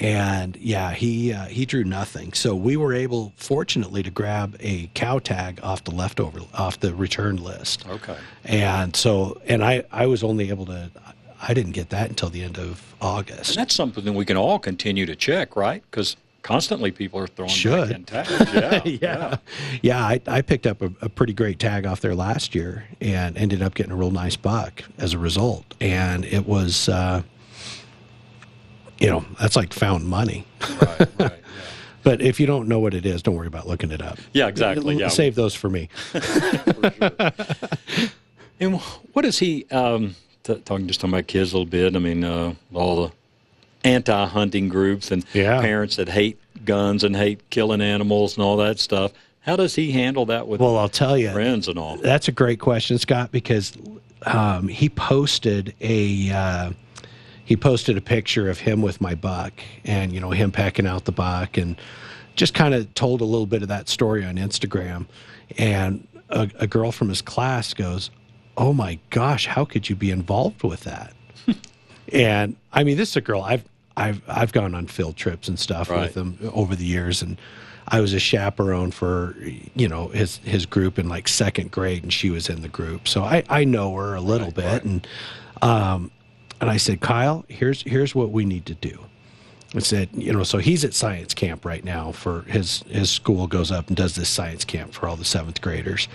[0.00, 2.32] And yeah, he uh, he drew nothing.
[2.32, 6.94] So we were able, fortunately, to grab a cow tag off the leftover, off the
[6.94, 7.86] return list.
[7.88, 8.16] Okay.
[8.44, 10.90] And so, and I I was only able to,
[11.40, 13.50] I didn't get that until the end of August.
[13.50, 15.82] And that's something that we can all continue to check, right?
[15.90, 16.16] Because
[16.48, 17.88] constantly people are throwing Should.
[17.88, 18.30] back in tags.
[18.30, 19.36] Yeah, yeah, yeah.
[19.82, 23.36] yeah I, I, picked up a, a, pretty great tag off there last year and
[23.36, 25.74] ended up getting a real nice buck as a result.
[25.78, 27.22] And it was, uh,
[28.98, 30.46] you know, that's like found money.
[30.80, 31.08] Right, right.
[31.18, 31.30] Yeah.
[32.04, 34.18] But if you don't know what it is, don't worry about looking it up.
[34.32, 34.96] Yeah, exactly.
[34.96, 35.08] Yeah.
[35.08, 35.88] Save those for me.
[36.12, 37.32] for
[38.60, 38.80] and
[39.12, 39.66] what is he?
[39.70, 41.94] Um, t- talking just talking about kids a little bit.
[41.94, 43.12] I mean, uh, all the
[43.84, 45.60] anti-hunting groups and yeah.
[45.60, 49.12] parents that hate guns and hate killing animals and all that stuff.
[49.40, 51.96] How does he handle that with well, I'll tell you, friends and all?
[51.96, 53.76] That's a great question, Scott, because
[54.26, 56.72] um, he posted a uh,
[57.44, 59.52] he posted a picture of him with my buck,
[59.84, 61.76] and you know him pecking out the buck, and
[62.34, 65.06] just kind of told a little bit of that story on Instagram.
[65.56, 68.10] And a, a girl from his class goes,
[68.56, 71.14] "Oh my gosh, how could you be involved with that?"
[72.12, 73.64] And I mean, this is a girl I've
[73.96, 76.02] I've I've gone on field trips and stuff right.
[76.02, 77.38] with them over the years, and
[77.88, 79.34] I was a chaperone for
[79.74, 83.08] you know his his group in like second grade, and she was in the group,
[83.08, 84.84] so I I know her a little right, bit, right.
[84.84, 85.06] and
[85.62, 86.10] um,
[86.60, 89.04] and I said, Kyle, here's here's what we need to do.
[89.74, 93.46] I said, you know, so he's at science camp right now for his his school
[93.46, 96.08] goes up and does this science camp for all the seventh graders,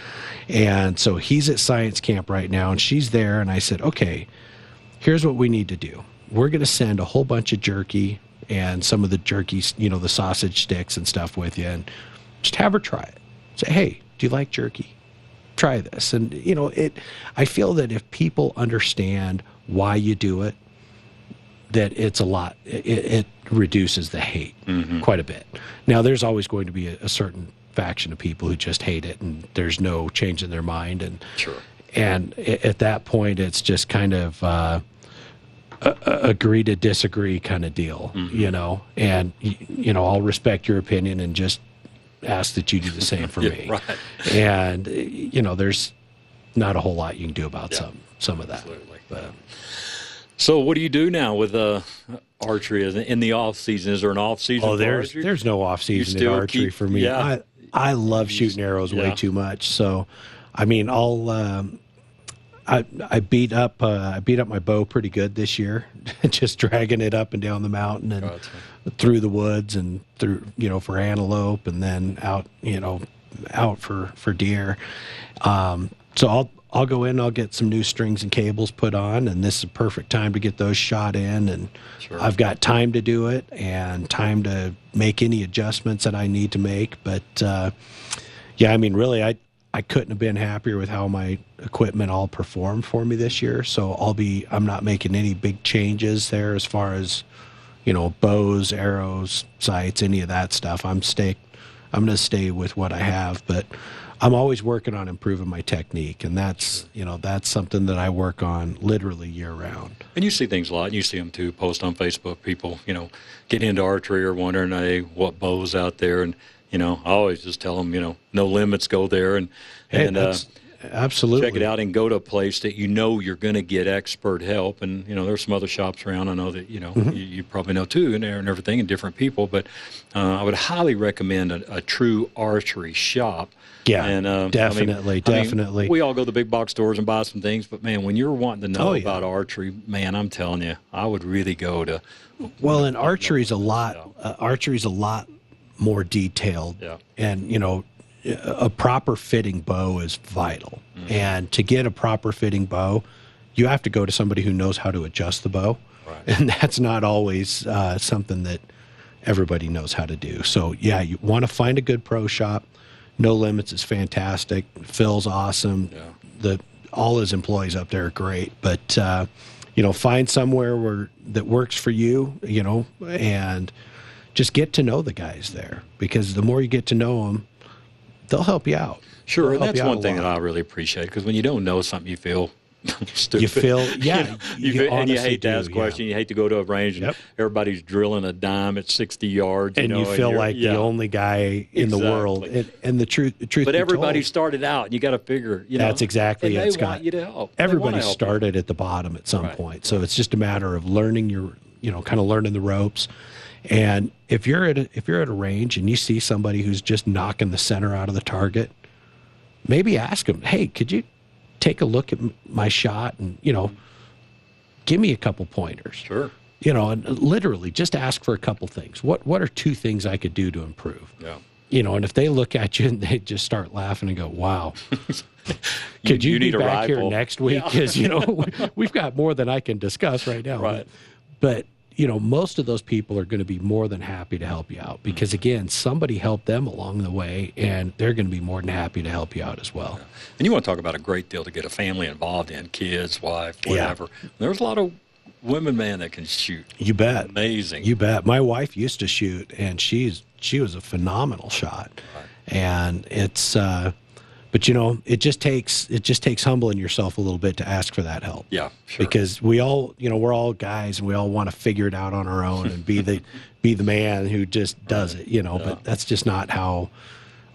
[0.47, 4.27] and so he's at science camp right now, and she's there, and I said, okay
[5.03, 6.03] here's what we need to do.
[6.31, 9.89] We're going to send a whole bunch of jerky and some of the jerky, you
[9.89, 11.91] know, the sausage sticks and stuff with you, and
[12.41, 13.17] just have her try it.
[13.55, 14.95] Say, hey, do you like jerky?
[15.57, 16.13] Try this.
[16.13, 16.97] And, you know, it,
[17.37, 20.55] I feel that if people understand why you do it,
[21.71, 25.01] that it's a lot, it, it reduces the hate mm-hmm.
[25.01, 25.45] quite a bit.
[25.85, 29.05] Now, there's always going to be a, a certain faction of people who just hate
[29.05, 31.01] it and there's no change in their mind.
[31.01, 31.55] And, sure.
[31.95, 34.79] and at that point, it's just kind of, uh,
[35.83, 38.35] a, agree to disagree kind of deal, mm-hmm.
[38.35, 38.81] you know.
[38.97, 41.59] And you know, I'll respect your opinion and just
[42.23, 43.69] ask that you do the same for yeah, me.
[43.69, 43.81] Right.
[44.31, 45.93] And you know, there's
[46.55, 47.79] not a whole lot you can do about yeah.
[47.79, 48.59] some some of that.
[48.59, 48.99] Absolutely.
[49.09, 49.31] But,
[50.37, 51.81] So, what do you do now with uh,
[52.41, 53.93] archery in the off season?
[53.93, 54.67] Is there an off season?
[54.67, 55.23] Oh, there's archery?
[55.23, 57.01] there's no off season in archery keep, for me.
[57.01, 57.17] Yeah.
[57.17, 57.41] I
[57.73, 59.69] I love shooting arrows way too much.
[59.69, 60.07] So,
[60.53, 61.29] I mean, I'll.
[61.29, 61.79] Um,
[62.67, 65.85] I, I beat up uh, I beat up my bow pretty good this year,
[66.29, 68.49] just dragging it up and down the mountain and gotcha.
[68.97, 73.01] through the woods and through you know for antelope and then out you know
[73.51, 74.77] out for for deer.
[75.41, 79.27] Um, so I'll I'll go in, I'll get some new strings and cables put on,
[79.27, 81.47] and this is a perfect time to get those shot in.
[81.47, 82.19] And sure.
[82.19, 86.51] I've got time to do it and time to make any adjustments that I need
[86.53, 87.01] to make.
[87.03, 87.71] But uh,
[88.57, 89.37] yeah, I mean, really, I
[89.73, 93.63] I couldn't have been happier with how my equipment all performed for me this year.
[93.63, 97.23] So I'll be I'm not making any big changes there as far as
[97.83, 100.85] you know bows, arrows, sights, any of that stuff.
[100.85, 101.35] I'm stay
[101.93, 103.67] I'm going to stay with what I have, but
[104.19, 108.09] I'm always working on improving my technique, and that's you know that's something that I
[108.09, 109.95] work on literally year round.
[110.15, 110.85] And you see things a lot.
[110.85, 111.51] And you see them too.
[111.51, 113.09] Post on Facebook, people you know
[113.49, 116.35] getting into archery or wondering hey what bows out there, and
[116.73, 119.47] you know, I always just tell them, you know, no limits, go there and
[119.91, 120.33] and uh,
[120.91, 123.61] absolutely check it out and go to a place that you know you're going to
[123.61, 124.81] get expert help.
[124.81, 126.29] And you know, there's some other shops around.
[126.29, 127.11] I know that you know mm-hmm.
[127.11, 129.45] you, you, probably know too, and, and everything, and different people.
[129.45, 129.67] But
[130.15, 133.51] uh, I would highly recommend a, a true archery shop.
[133.85, 135.83] Yeah, and, uh, definitely, I mean, definitely.
[135.83, 137.83] I mean, we all go to the big box stores and buy some things, but
[137.83, 139.01] man, when you're wanting to know oh, yeah.
[139.01, 142.01] about archery, man, I'm telling you, I would really go to.
[142.61, 143.97] Well, and archery's a lot.
[144.17, 145.27] Uh, archery's a lot
[145.83, 146.77] more detailed.
[146.81, 146.97] Yeah.
[147.17, 147.83] And, you know,
[148.25, 150.79] a proper fitting bow is vital.
[150.97, 151.11] Mm-hmm.
[151.11, 153.03] And to get a proper fitting bow,
[153.55, 155.77] you have to go to somebody who knows how to adjust the bow.
[156.07, 156.23] Right.
[156.27, 158.61] And that's not always uh, something that
[159.25, 160.43] everybody knows how to do.
[160.43, 162.63] So, yeah, you want to find a good pro shop.
[163.19, 164.65] No Limits is fantastic.
[164.83, 165.89] Phil's awesome.
[165.93, 166.01] Yeah.
[166.39, 166.59] The
[166.91, 169.25] all his employees up there are great, but uh,
[169.75, 172.37] you know, find somewhere where that works for you.
[172.43, 173.71] You know, and
[174.33, 177.47] just get to know the guys there because the more you get to know them,
[178.29, 179.01] they'll help you out.
[179.25, 182.09] Sure, and that's one thing that I really appreciate because when you don't know something,
[182.09, 182.51] you feel
[183.13, 183.41] stupid.
[183.41, 185.99] You feel, yeah, you, you, you and you hate to ask questions.
[186.01, 186.07] Yeah.
[186.07, 187.15] You hate to go to a range and yep.
[187.37, 190.73] everybody's drilling a dime at sixty yards, and you, know, you feel and like yeah.
[190.73, 191.37] the only guy
[191.71, 191.85] in exactly.
[191.85, 192.43] the world.
[192.43, 193.65] And, and, the truth, the truth.
[193.65, 195.65] But everybody told, started out, and you got to figure.
[195.69, 197.01] You know, that's exactly it, Scott.
[197.01, 197.53] you to help.
[197.57, 198.59] Everybody started you.
[198.59, 199.55] at the bottom at some right.
[199.55, 202.61] point, so it's just a matter of learning your, you know, kind of learning the
[202.61, 203.07] ropes
[203.69, 206.81] and if you're at a, if you're at a range and you see somebody who's
[206.81, 208.71] just knocking the center out of the target,
[209.67, 211.03] maybe ask them, "Hey, could you
[211.59, 213.71] take a look at my shot and you know,
[214.85, 216.31] give me a couple pointers?" Sure.
[216.59, 219.03] You know, and uh, literally just ask for a couple things.
[219.03, 221.13] What what are two things I could do to improve?
[221.19, 221.37] Yeah.
[221.69, 224.27] You know, and if they look at you and they just start laughing and go,
[224.27, 224.73] "Wow."
[226.05, 227.63] Could you, you, you be back here next week?
[227.63, 228.03] Because yeah.
[228.03, 228.45] you know
[228.75, 230.61] we've got more than I can discuss right now.
[230.61, 230.87] Right.
[231.39, 231.65] But
[231.95, 234.71] you know, most of those people are going to be more than happy to help
[234.71, 238.39] you out because, again, somebody helped them along the way and they're going to be
[238.39, 239.99] more than happy to help you out as well.
[240.37, 242.69] And you want to talk about a great deal to get a family involved in
[242.69, 244.07] kids, wife, whatever.
[244.23, 244.29] Yeah.
[244.39, 244.91] There's a lot of
[245.41, 246.65] women, man, that can shoot.
[246.77, 247.29] You bet.
[247.29, 247.83] Amazing.
[247.83, 248.25] You bet.
[248.25, 251.91] My wife used to shoot and she's, she was a phenomenal shot.
[252.15, 252.25] Right.
[252.47, 253.93] And it's, uh,
[254.53, 257.67] but you know it just takes it just takes humbling yourself a little bit to
[257.67, 259.05] ask for that help yeah sure.
[259.05, 261.93] because we all you know we're all guys and we all want to figure it
[261.93, 263.21] out on our own and be the
[263.61, 265.27] be the man who just does right.
[265.27, 265.65] it you know yeah.
[265.65, 266.89] but that's just not how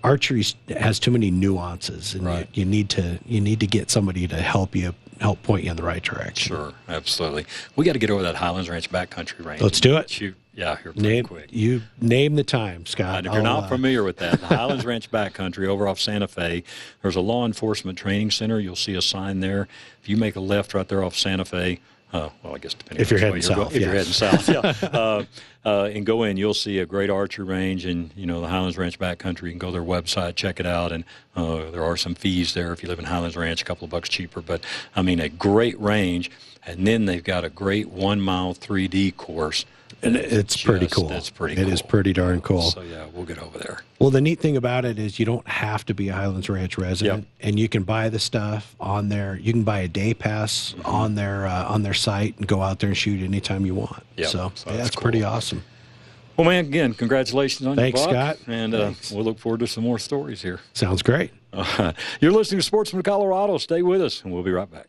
[0.05, 2.49] archery has too many nuances and right.
[2.53, 5.70] you, you need to you need to get somebody to help you help point you
[5.70, 7.46] in the right direction sure absolutely
[7.76, 10.76] we got to get over that highlands ranch backcountry range let's do it shoot yeah,
[10.82, 11.46] here name, quick.
[11.52, 13.18] You name the time, Scott.
[13.18, 16.00] And if you're I'll, not uh, familiar with that, the Highlands Ranch Backcountry over off
[16.00, 16.64] Santa Fe,
[17.00, 18.59] there's a law enforcement training center.
[18.59, 19.68] You'll see a sign there.
[20.02, 21.78] If you make a left right there off Santa Fe,
[22.12, 24.48] uh, well, I guess depending if you're heading you're south, going, if you're heading south,
[24.48, 25.24] yeah, uh,
[25.64, 28.76] uh, and go in, you'll see a great archery range, and you know the Highlands
[28.76, 29.44] Ranch Backcountry.
[29.44, 31.04] You can go to their website, check it out, and
[31.36, 33.90] uh, there are some fees there if you live in Highlands Ranch, a couple of
[33.92, 34.40] bucks cheaper.
[34.40, 34.64] But
[34.96, 36.32] I mean, a great range,
[36.66, 39.64] and then they've got a great one mile 3D course
[40.03, 41.11] and it's just, pretty cool.
[41.11, 41.61] It's pretty.
[41.61, 41.72] It cool.
[41.72, 42.62] is pretty darn cool.
[42.62, 43.80] So yeah, we'll get over there.
[43.99, 46.78] Well, the neat thing about it is you don't have to be a Highlands Ranch
[46.78, 47.49] resident, yep.
[47.49, 49.36] and you can buy the stuff on there.
[49.36, 50.86] You can buy a day pass mm-hmm.
[50.86, 54.05] on their uh, on their site and go out there and shoot anytime you want.
[54.16, 54.28] Yep.
[54.28, 55.03] So, so yeah, that's, cool.
[55.03, 55.62] pretty awesome.
[56.36, 58.39] Well, man, again, congratulations on Thanks, your Scott.
[58.47, 60.61] And uh, we'll look forward to some more stories here.
[60.72, 61.32] Sounds great.
[61.53, 63.59] Uh, you're listening to Sportsman Colorado.
[63.59, 64.86] Stay with us, and we'll be right back.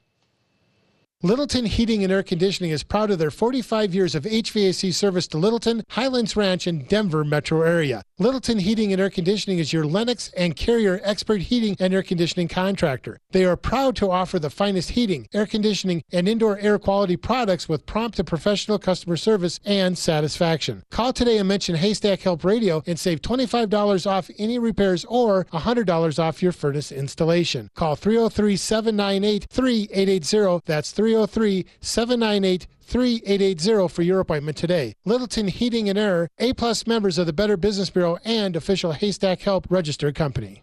[1.21, 5.37] Littleton Heating and Air Conditioning is proud of their 45 years of HVAC service to
[5.37, 8.03] Littleton, Highlands Ranch, and Denver metro area.
[8.19, 12.47] Littleton Heating and Air Conditioning is your Lennox and Carrier expert heating and air conditioning
[12.47, 13.19] contractor.
[13.31, 17.67] They are proud to offer the finest heating, air conditioning, and indoor air quality products
[17.67, 20.83] with prompt and professional customer service and satisfaction.
[20.89, 26.19] Call today and mention Haystack Help Radio and save $25 off any repairs or $100
[26.19, 27.69] off your furnace installation.
[27.75, 30.61] Call 303 798 3880.
[30.65, 34.93] That's 303 303 798 3880 for your appointment today.
[35.05, 39.41] Littleton Heating and Air, A plus members of the Better Business Bureau and official Haystack
[39.41, 40.61] Help registered company.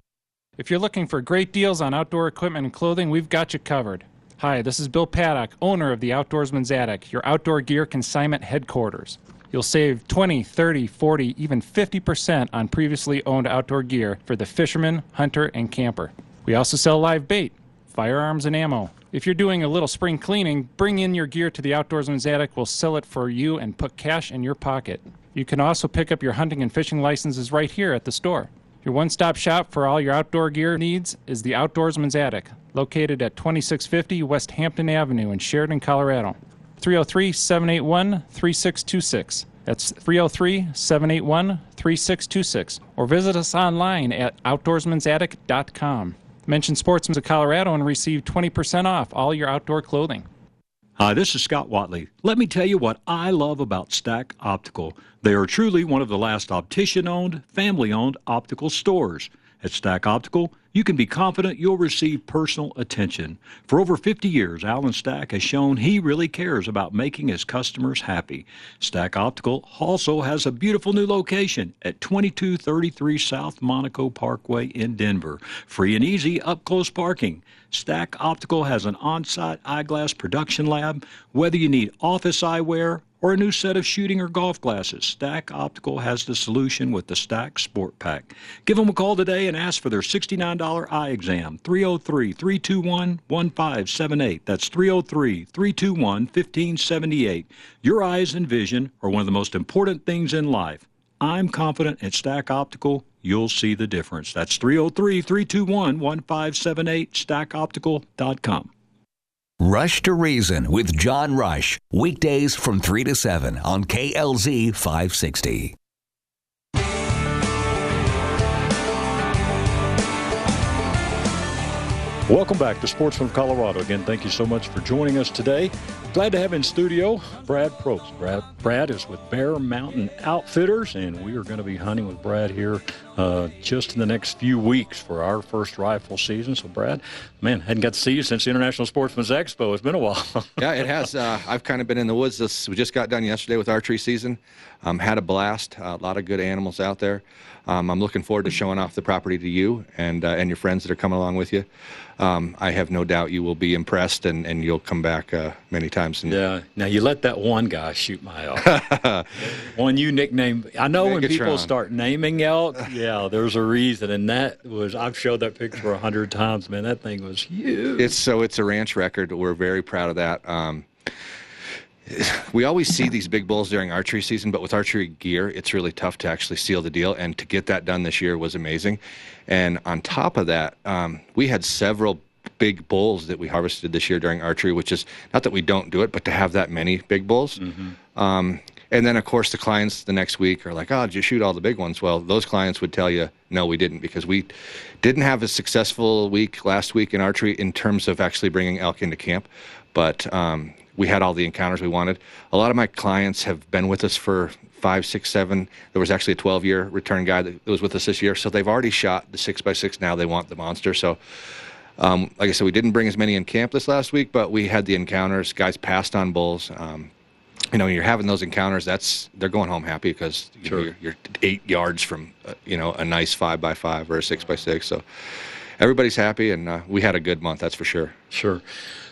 [0.56, 4.04] If you're looking for great deals on outdoor equipment and clothing, we've got you covered.
[4.38, 9.18] Hi, this is Bill Paddock, owner of the Outdoorsman's Attic, your outdoor gear consignment headquarters.
[9.50, 15.02] You'll save 20, 30, 40, even 50% on previously owned outdoor gear for the fisherman,
[15.12, 16.12] hunter, and camper.
[16.44, 17.52] We also sell live bait,
[17.96, 18.90] firearms, and ammo.
[19.10, 22.54] If you're doing a little spring cleaning, bring in your gear to the Outdoorsman's Attic.
[22.54, 25.00] We'll sell it for you and put cash in your pocket.
[25.32, 28.50] You can also pick up your hunting and fishing licenses right here at the store.
[28.84, 33.20] Your one stop shop for all your outdoor gear needs is the Outdoorsman's Attic, located
[33.22, 36.36] at 2650 West Hampton Avenue in Sheridan, Colorado.
[36.78, 39.46] 303 781 3626.
[39.64, 42.80] That's 303 781 3626.
[42.96, 46.14] Or visit us online at outdoorsmansattic.com.
[46.48, 50.24] Mention Sportsman's of Colorado and receive 20% off all your outdoor clothing.
[50.94, 52.08] Hi, this is Scott Watley.
[52.22, 54.96] Let me tell you what I love about Stack Optical.
[55.22, 59.28] They are truly one of the last optician owned, family owned optical stores.
[59.64, 63.38] At Stack Optical, you can be confident you'll receive personal attention.
[63.66, 68.02] For over 50 years, Alan Stack has shown he really cares about making his customers
[68.02, 68.44] happy.
[68.80, 75.38] Stack Optical also has a beautiful new location at 2233 South Monaco Parkway in Denver.
[75.66, 77.42] Free and easy up close parking.
[77.70, 81.06] Stack Optical has an on site eyeglass production lab.
[81.32, 85.50] Whether you need office eyewear, or a new set of shooting or golf glasses, Stack
[85.50, 88.36] Optical has the solution with the Stack Sport Pack.
[88.66, 91.58] Give them a call today and ask for their $69 eye exam.
[91.58, 94.46] 303 321 1578.
[94.46, 97.50] That's 303 321 1578.
[97.82, 100.86] Your eyes and vision are one of the most important things in life.
[101.20, 104.32] I'm confident at Stack Optical you'll see the difference.
[104.32, 108.70] That's 303 321 1578, stackoptical.com.
[109.58, 111.78] Rush to Reason with John Rush.
[111.90, 115.74] Weekdays from 3 to 7 on KLZ 560.
[122.28, 123.80] Welcome back to Sportsman of Colorado.
[123.80, 125.70] Again, thank you so much for joining us today.
[126.16, 128.18] Glad to have in studio Brad Probst.
[128.18, 132.22] Brad, Brad is with Bear Mountain Outfitters, and we are going to be hunting with
[132.22, 132.80] Brad here
[133.18, 136.56] uh, just in the next few weeks for our first rifle season.
[136.56, 137.02] So, Brad,
[137.42, 139.74] man, hadn't got to see you since the International Sportsman's Expo.
[139.74, 140.24] It's been a while.
[140.58, 141.14] yeah, it has.
[141.14, 142.38] Uh, I've kind of been in the woods.
[142.38, 144.38] This we just got done yesterday with archery season.
[144.84, 145.78] Um, had a blast.
[145.78, 147.22] Uh, a lot of good animals out there.
[147.66, 150.56] Um, I'm looking forward to showing off the property to you and uh, and your
[150.56, 151.66] friends that are coming along with you.
[152.18, 155.52] Um, I have no doubt you will be impressed and, and you'll come back uh,
[155.70, 156.22] many times.
[156.22, 156.62] And yeah.
[156.74, 158.46] Now you let that one guy shoot my
[159.04, 159.26] elk.
[159.76, 160.70] one you nicknamed.
[160.78, 161.12] I know Megatron.
[161.20, 165.56] when people start naming elk, yeah, there's a reason, and that was I've showed that
[165.58, 166.70] picture a hundred times.
[166.70, 168.00] Man, that thing was huge.
[168.00, 169.30] It's so it's a ranch record.
[169.32, 170.48] We're very proud of that.
[170.48, 170.86] Um,
[172.52, 175.92] we always see these big bulls during archery season, but with archery gear, it's really
[175.92, 177.14] tough to actually seal the deal.
[177.14, 178.98] And to get that done this year was amazing.
[179.48, 182.20] And on top of that, um, we had several
[182.58, 185.04] big bulls that we harvested this year during archery, which is
[185.34, 187.58] not that we don't do it, but to have that many big bulls.
[187.58, 188.18] Mm-hmm.
[188.18, 188.60] Um,
[188.92, 191.42] and then, of course, the clients the next week are like, oh, did you shoot
[191.42, 192.00] all the big ones?
[192.00, 194.46] Well, those clients would tell you, no, we didn't, because we
[195.02, 199.02] didn't have a successful week last week in archery in terms of actually bringing elk
[199.02, 199.48] into camp.
[199.92, 202.18] But um, we had all the encounters we wanted.
[202.52, 205.68] A lot of my clients have been with us for five, six, seven.
[205.92, 208.34] There was actually a 12 year return guy that was with us this year.
[208.34, 210.00] So they've already shot the six by six.
[210.00, 210.94] Now they want the monster.
[210.94, 211.18] So,
[211.98, 214.50] um, like I said, we didn't bring as many in camp this last week, but
[214.50, 215.52] we had the encounters.
[215.52, 216.70] Guys passed on bulls.
[216.76, 217.10] Um,
[217.72, 218.84] you know, you're having those encounters.
[218.84, 220.80] That's they're going home happy because you sure.
[220.80, 224.22] you're, you're, eight yards from uh, you know a nice five by five or a
[224.22, 224.86] six by six.
[224.86, 225.02] So
[225.80, 227.60] everybody's happy, and uh, we had a good month.
[227.60, 228.12] That's for sure.
[228.28, 228.62] Sure.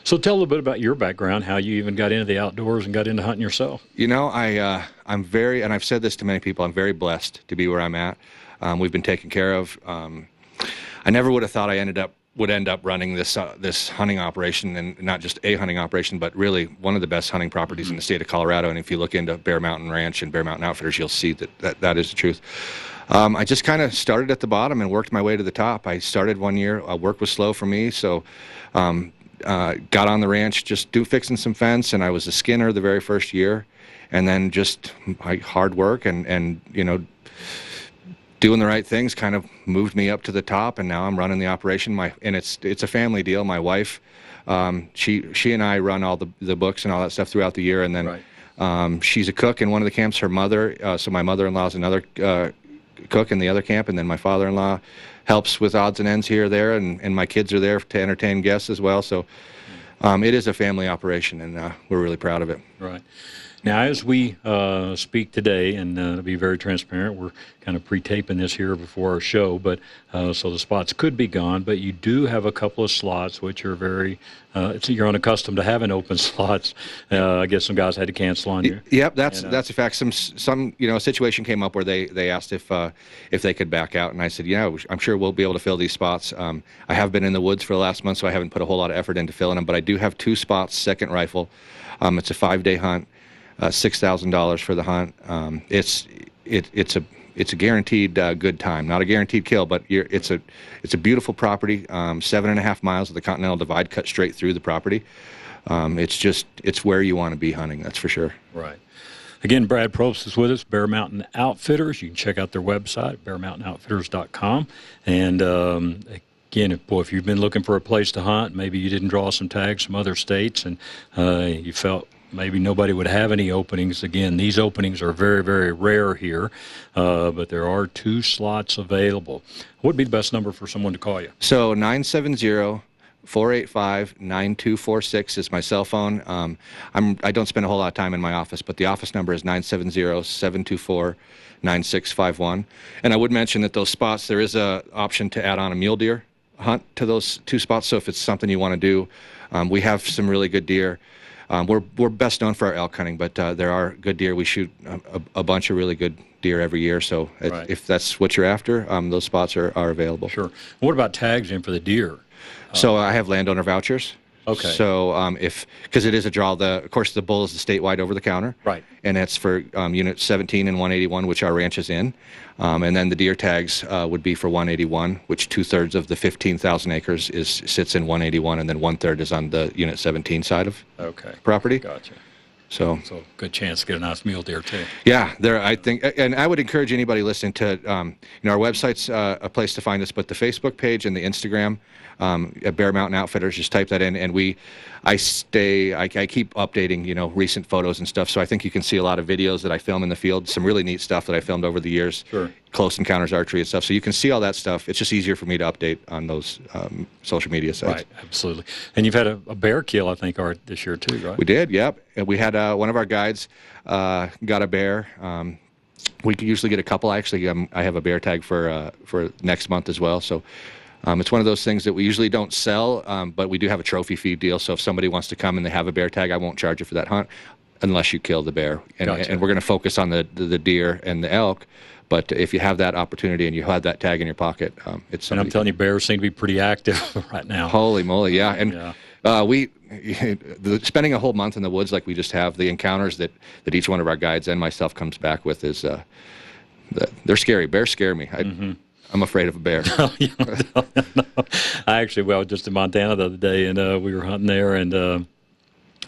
[0.05, 2.84] So tell a little bit about your background, how you even got into the outdoors
[2.84, 3.82] and got into hunting yourself.
[3.94, 6.62] You know, I uh, I'm very, and I've said this to many people.
[6.62, 8.18] I'm very blessed to be where I'm at.
[8.61, 9.78] Um, we've been taken care of.
[9.86, 10.28] Um,
[11.07, 13.88] I never would have thought I ended up would end up running this uh, this
[13.88, 17.48] hunting operation, and not just a hunting operation, but really one of the best hunting
[17.48, 17.94] properties mm-hmm.
[17.94, 18.68] in the state of Colorado.
[18.68, 21.59] And if you look into Bear Mountain Ranch and Bear Mountain Outfitters, you'll see that
[21.61, 22.42] that, that is the truth.
[23.09, 25.50] Um, I just kind of started at the bottom and worked my way to the
[25.50, 25.86] top.
[25.86, 26.82] I started one year.
[26.82, 28.22] Uh, work was slow for me, so
[28.74, 29.12] um,
[29.45, 32.72] uh, got on the ranch just do fixing some fence, and I was a skinner
[32.72, 33.66] the very first year,
[34.11, 34.92] and then just
[35.24, 37.05] my hard work and and you know
[38.40, 41.18] doing the right things kind of moved me up to the top, and now I'm
[41.18, 41.95] running the operation.
[41.95, 43.45] My and it's it's a family deal.
[43.45, 44.01] My wife,
[44.47, 47.55] um, she she and I run all the the books and all that stuff throughout
[47.55, 48.07] the year, and then.
[48.07, 48.22] Right.
[48.57, 50.16] Um, she's a cook in one of the camps.
[50.18, 52.51] Her mother, uh, so my mother-in-law is another uh,
[53.09, 54.78] cook in the other camp, and then my father-in-law
[55.25, 58.01] helps with odds and ends here or there, and, and my kids are there to
[58.01, 59.03] entertain guests as well.
[59.03, 59.27] So
[60.01, 62.61] um, it is a family operation, and uh, we're really proud of it.
[62.79, 63.03] Right.
[63.65, 67.85] Now, as we uh, speak today, and uh, to be very transparent, we're kind of
[67.85, 69.79] pre-taping this here before our show, but
[70.12, 71.62] uh, so the spots could be gone.
[71.62, 74.19] But you do have a couple of slots which are very.
[74.55, 76.75] Uh, you're unaccustomed to having open slots.
[77.11, 78.81] Uh, I guess some guys had to cancel on you.
[78.91, 79.97] Yep, that's And, uh, that's a fact.
[79.97, 82.91] Some some you know a situation came up where they they asked if uh,
[83.31, 85.59] if they could back out, and I said, yeah, I'm sure we'll be able to
[85.59, 86.35] fill these spots.
[86.37, 88.61] Um, I have been in the woods for the last month, so I haven't put
[88.61, 91.11] a whole lot of effort into filling them, but I do have two spots, second
[91.11, 91.49] rifle.
[92.03, 93.09] Um, it's a five day hunt,
[93.61, 95.14] uh, six thousand dollars for the hunt.
[95.26, 96.07] Um, it's
[96.44, 97.05] it it's a
[97.36, 100.40] it's a guaranteed uh, good time, not a guaranteed kill, but it's a
[100.82, 101.88] it's a beautiful property.
[101.88, 105.05] Um, seven and a half miles of the Continental Divide cut straight through the property.
[105.66, 107.82] Um, it's just it's where you want to be hunting.
[107.82, 108.34] That's for sure.
[108.52, 108.78] Right.
[109.42, 112.00] Again, Brad Probst is with us, Bear Mountain Outfitters.
[112.00, 114.66] You can check out their website, bearmountainoutfitters.com.
[115.05, 116.00] And um,
[116.50, 119.09] again, if, boy, if you've been looking for a place to hunt, maybe you didn't
[119.09, 120.78] draw some tags from other states and
[121.18, 124.03] uh, you felt maybe nobody would have any openings.
[124.03, 126.51] Again, these openings are very, very rare here,
[126.97, 129.43] uh, but there are two slots available.
[129.80, 131.30] What would be the best number for someone to call you?
[131.41, 132.82] So 970
[133.24, 136.22] 485 9246 is my cell phone.
[136.26, 136.59] Um,
[136.93, 139.14] I'm, I don't spend a whole lot of time in my office, but the office
[139.14, 141.16] number is 970 724
[141.62, 142.66] 9651.
[143.03, 145.74] And I would mention that those spots, there is a option to add on a
[145.74, 146.24] mule deer
[146.59, 147.87] hunt to those two spots.
[147.87, 149.09] So if it's something you want to do,
[149.53, 150.99] um, we have some really good deer.
[151.51, 154.34] Um, we're, we're best known for our elk hunting, but uh, there are good deer.
[154.34, 157.01] We shoot a, a, a bunch of really good deer every year.
[157.01, 157.68] So if- Right.
[157.70, 160.28] if that's what you're after, um, those spots are, are available.
[160.28, 160.51] Sure.
[160.80, 162.18] What about tags in for the deer?
[162.72, 164.14] So I have landowner vouchers.
[164.47, 164.68] Okay.
[164.70, 167.72] So um, if because it is a draw, the of course the bull is the
[167.72, 168.55] statewide over the counter.
[168.64, 168.84] Right.
[169.03, 172.14] And that's for um, unit 17 and 181, which our ranch is in.
[172.59, 176.07] Um, and then the deer tags uh, would be for 181, which two thirds of
[176.07, 179.99] the 15,000 acres is sits in 181, and then one third is on the unit
[179.99, 181.34] 17 side of Okay.
[181.42, 181.78] property.
[181.78, 182.12] Gotcha.
[182.75, 184.85] So So good chance to get a nice mule deer too.
[185.05, 185.61] yeah, there.
[185.62, 189.39] I think, and I would encourage anybody listening to, um, you know, our website's uh,
[189.41, 191.79] a place to find us, but the Facebook page and the Instagram
[192.20, 194.57] um, at Bear Mountain Outfitters, just type that in, and we,
[195.05, 198.29] I stay, I, I keep updating, you know, recent photos and stuff.
[198.31, 200.16] So I think you can see a lot of videos that I film in the
[200.16, 202.51] field, some really neat stuff that I filmed over the years, Sure.
[202.72, 203.83] close encounters archery and stuff.
[203.85, 204.89] So you can see all that stuff.
[204.89, 207.93] It's just easier for me to update on those um, social media sites.
[208.05, 208.64] Right, absolutely.
[208.97, 211.37] And you've had a, a bear kill, I think, Art, this year too, right?
[211.39, 211.99] We did, yep.
[212.17, 213.49] And we had uh, one of our guides
[213.87, 215.07] uh, got a bear.
[215.21, 215.59] Um,
[216.23, 217.12] we could usually get a couple.
[217.12, 220.21] Actually, um, I have a bear tag for uh, for next month as well.
[220.21, 220.43] So
[221.05, 223.69] um, it's one of those things that we usually don't sell, um, but we do
[223.69, 224.59] have a trophy feed deal.
[224.59, 226.81] So if somebody wants to come and they have a bear tag, I won't charge
[226.81, 227.29] you for that hunt
[227.83, 228.83] unless you kill the bear.
[228.99, 229.31] And, Gotcha.
[229.31, 231.67] and we're going to focus on the, the the deer and the elk.
[232.09, 235.03] But if you have that opportunity and you have that tag in your pocket, um,
[235.11, 237.69] it's And I'm telling you, bears seem to be pretty active right now.
[237.69, 238.55] Holy moly, yeah.
[238.55, 238.93] And Yeah.
[239.25, 242.68] Uh, we the, spending a whole month in the woods like we just have, the
[242.68, 243.31] encounters that,
[243.64, 246.03] that each one of our guides and myself comes back with is uh,
[247.25, 247.66] they're scary.
[247.66, 248.29] Bears scare me.
[248.33, 248.72] I, Mm-hmm.
[249.12, 249.85] I'm afraid of a bear.
[251.87, 254.75] I actually, well, just in Montana the other day, and uh, we were hunting there,
[254.75, 255.18] and uh,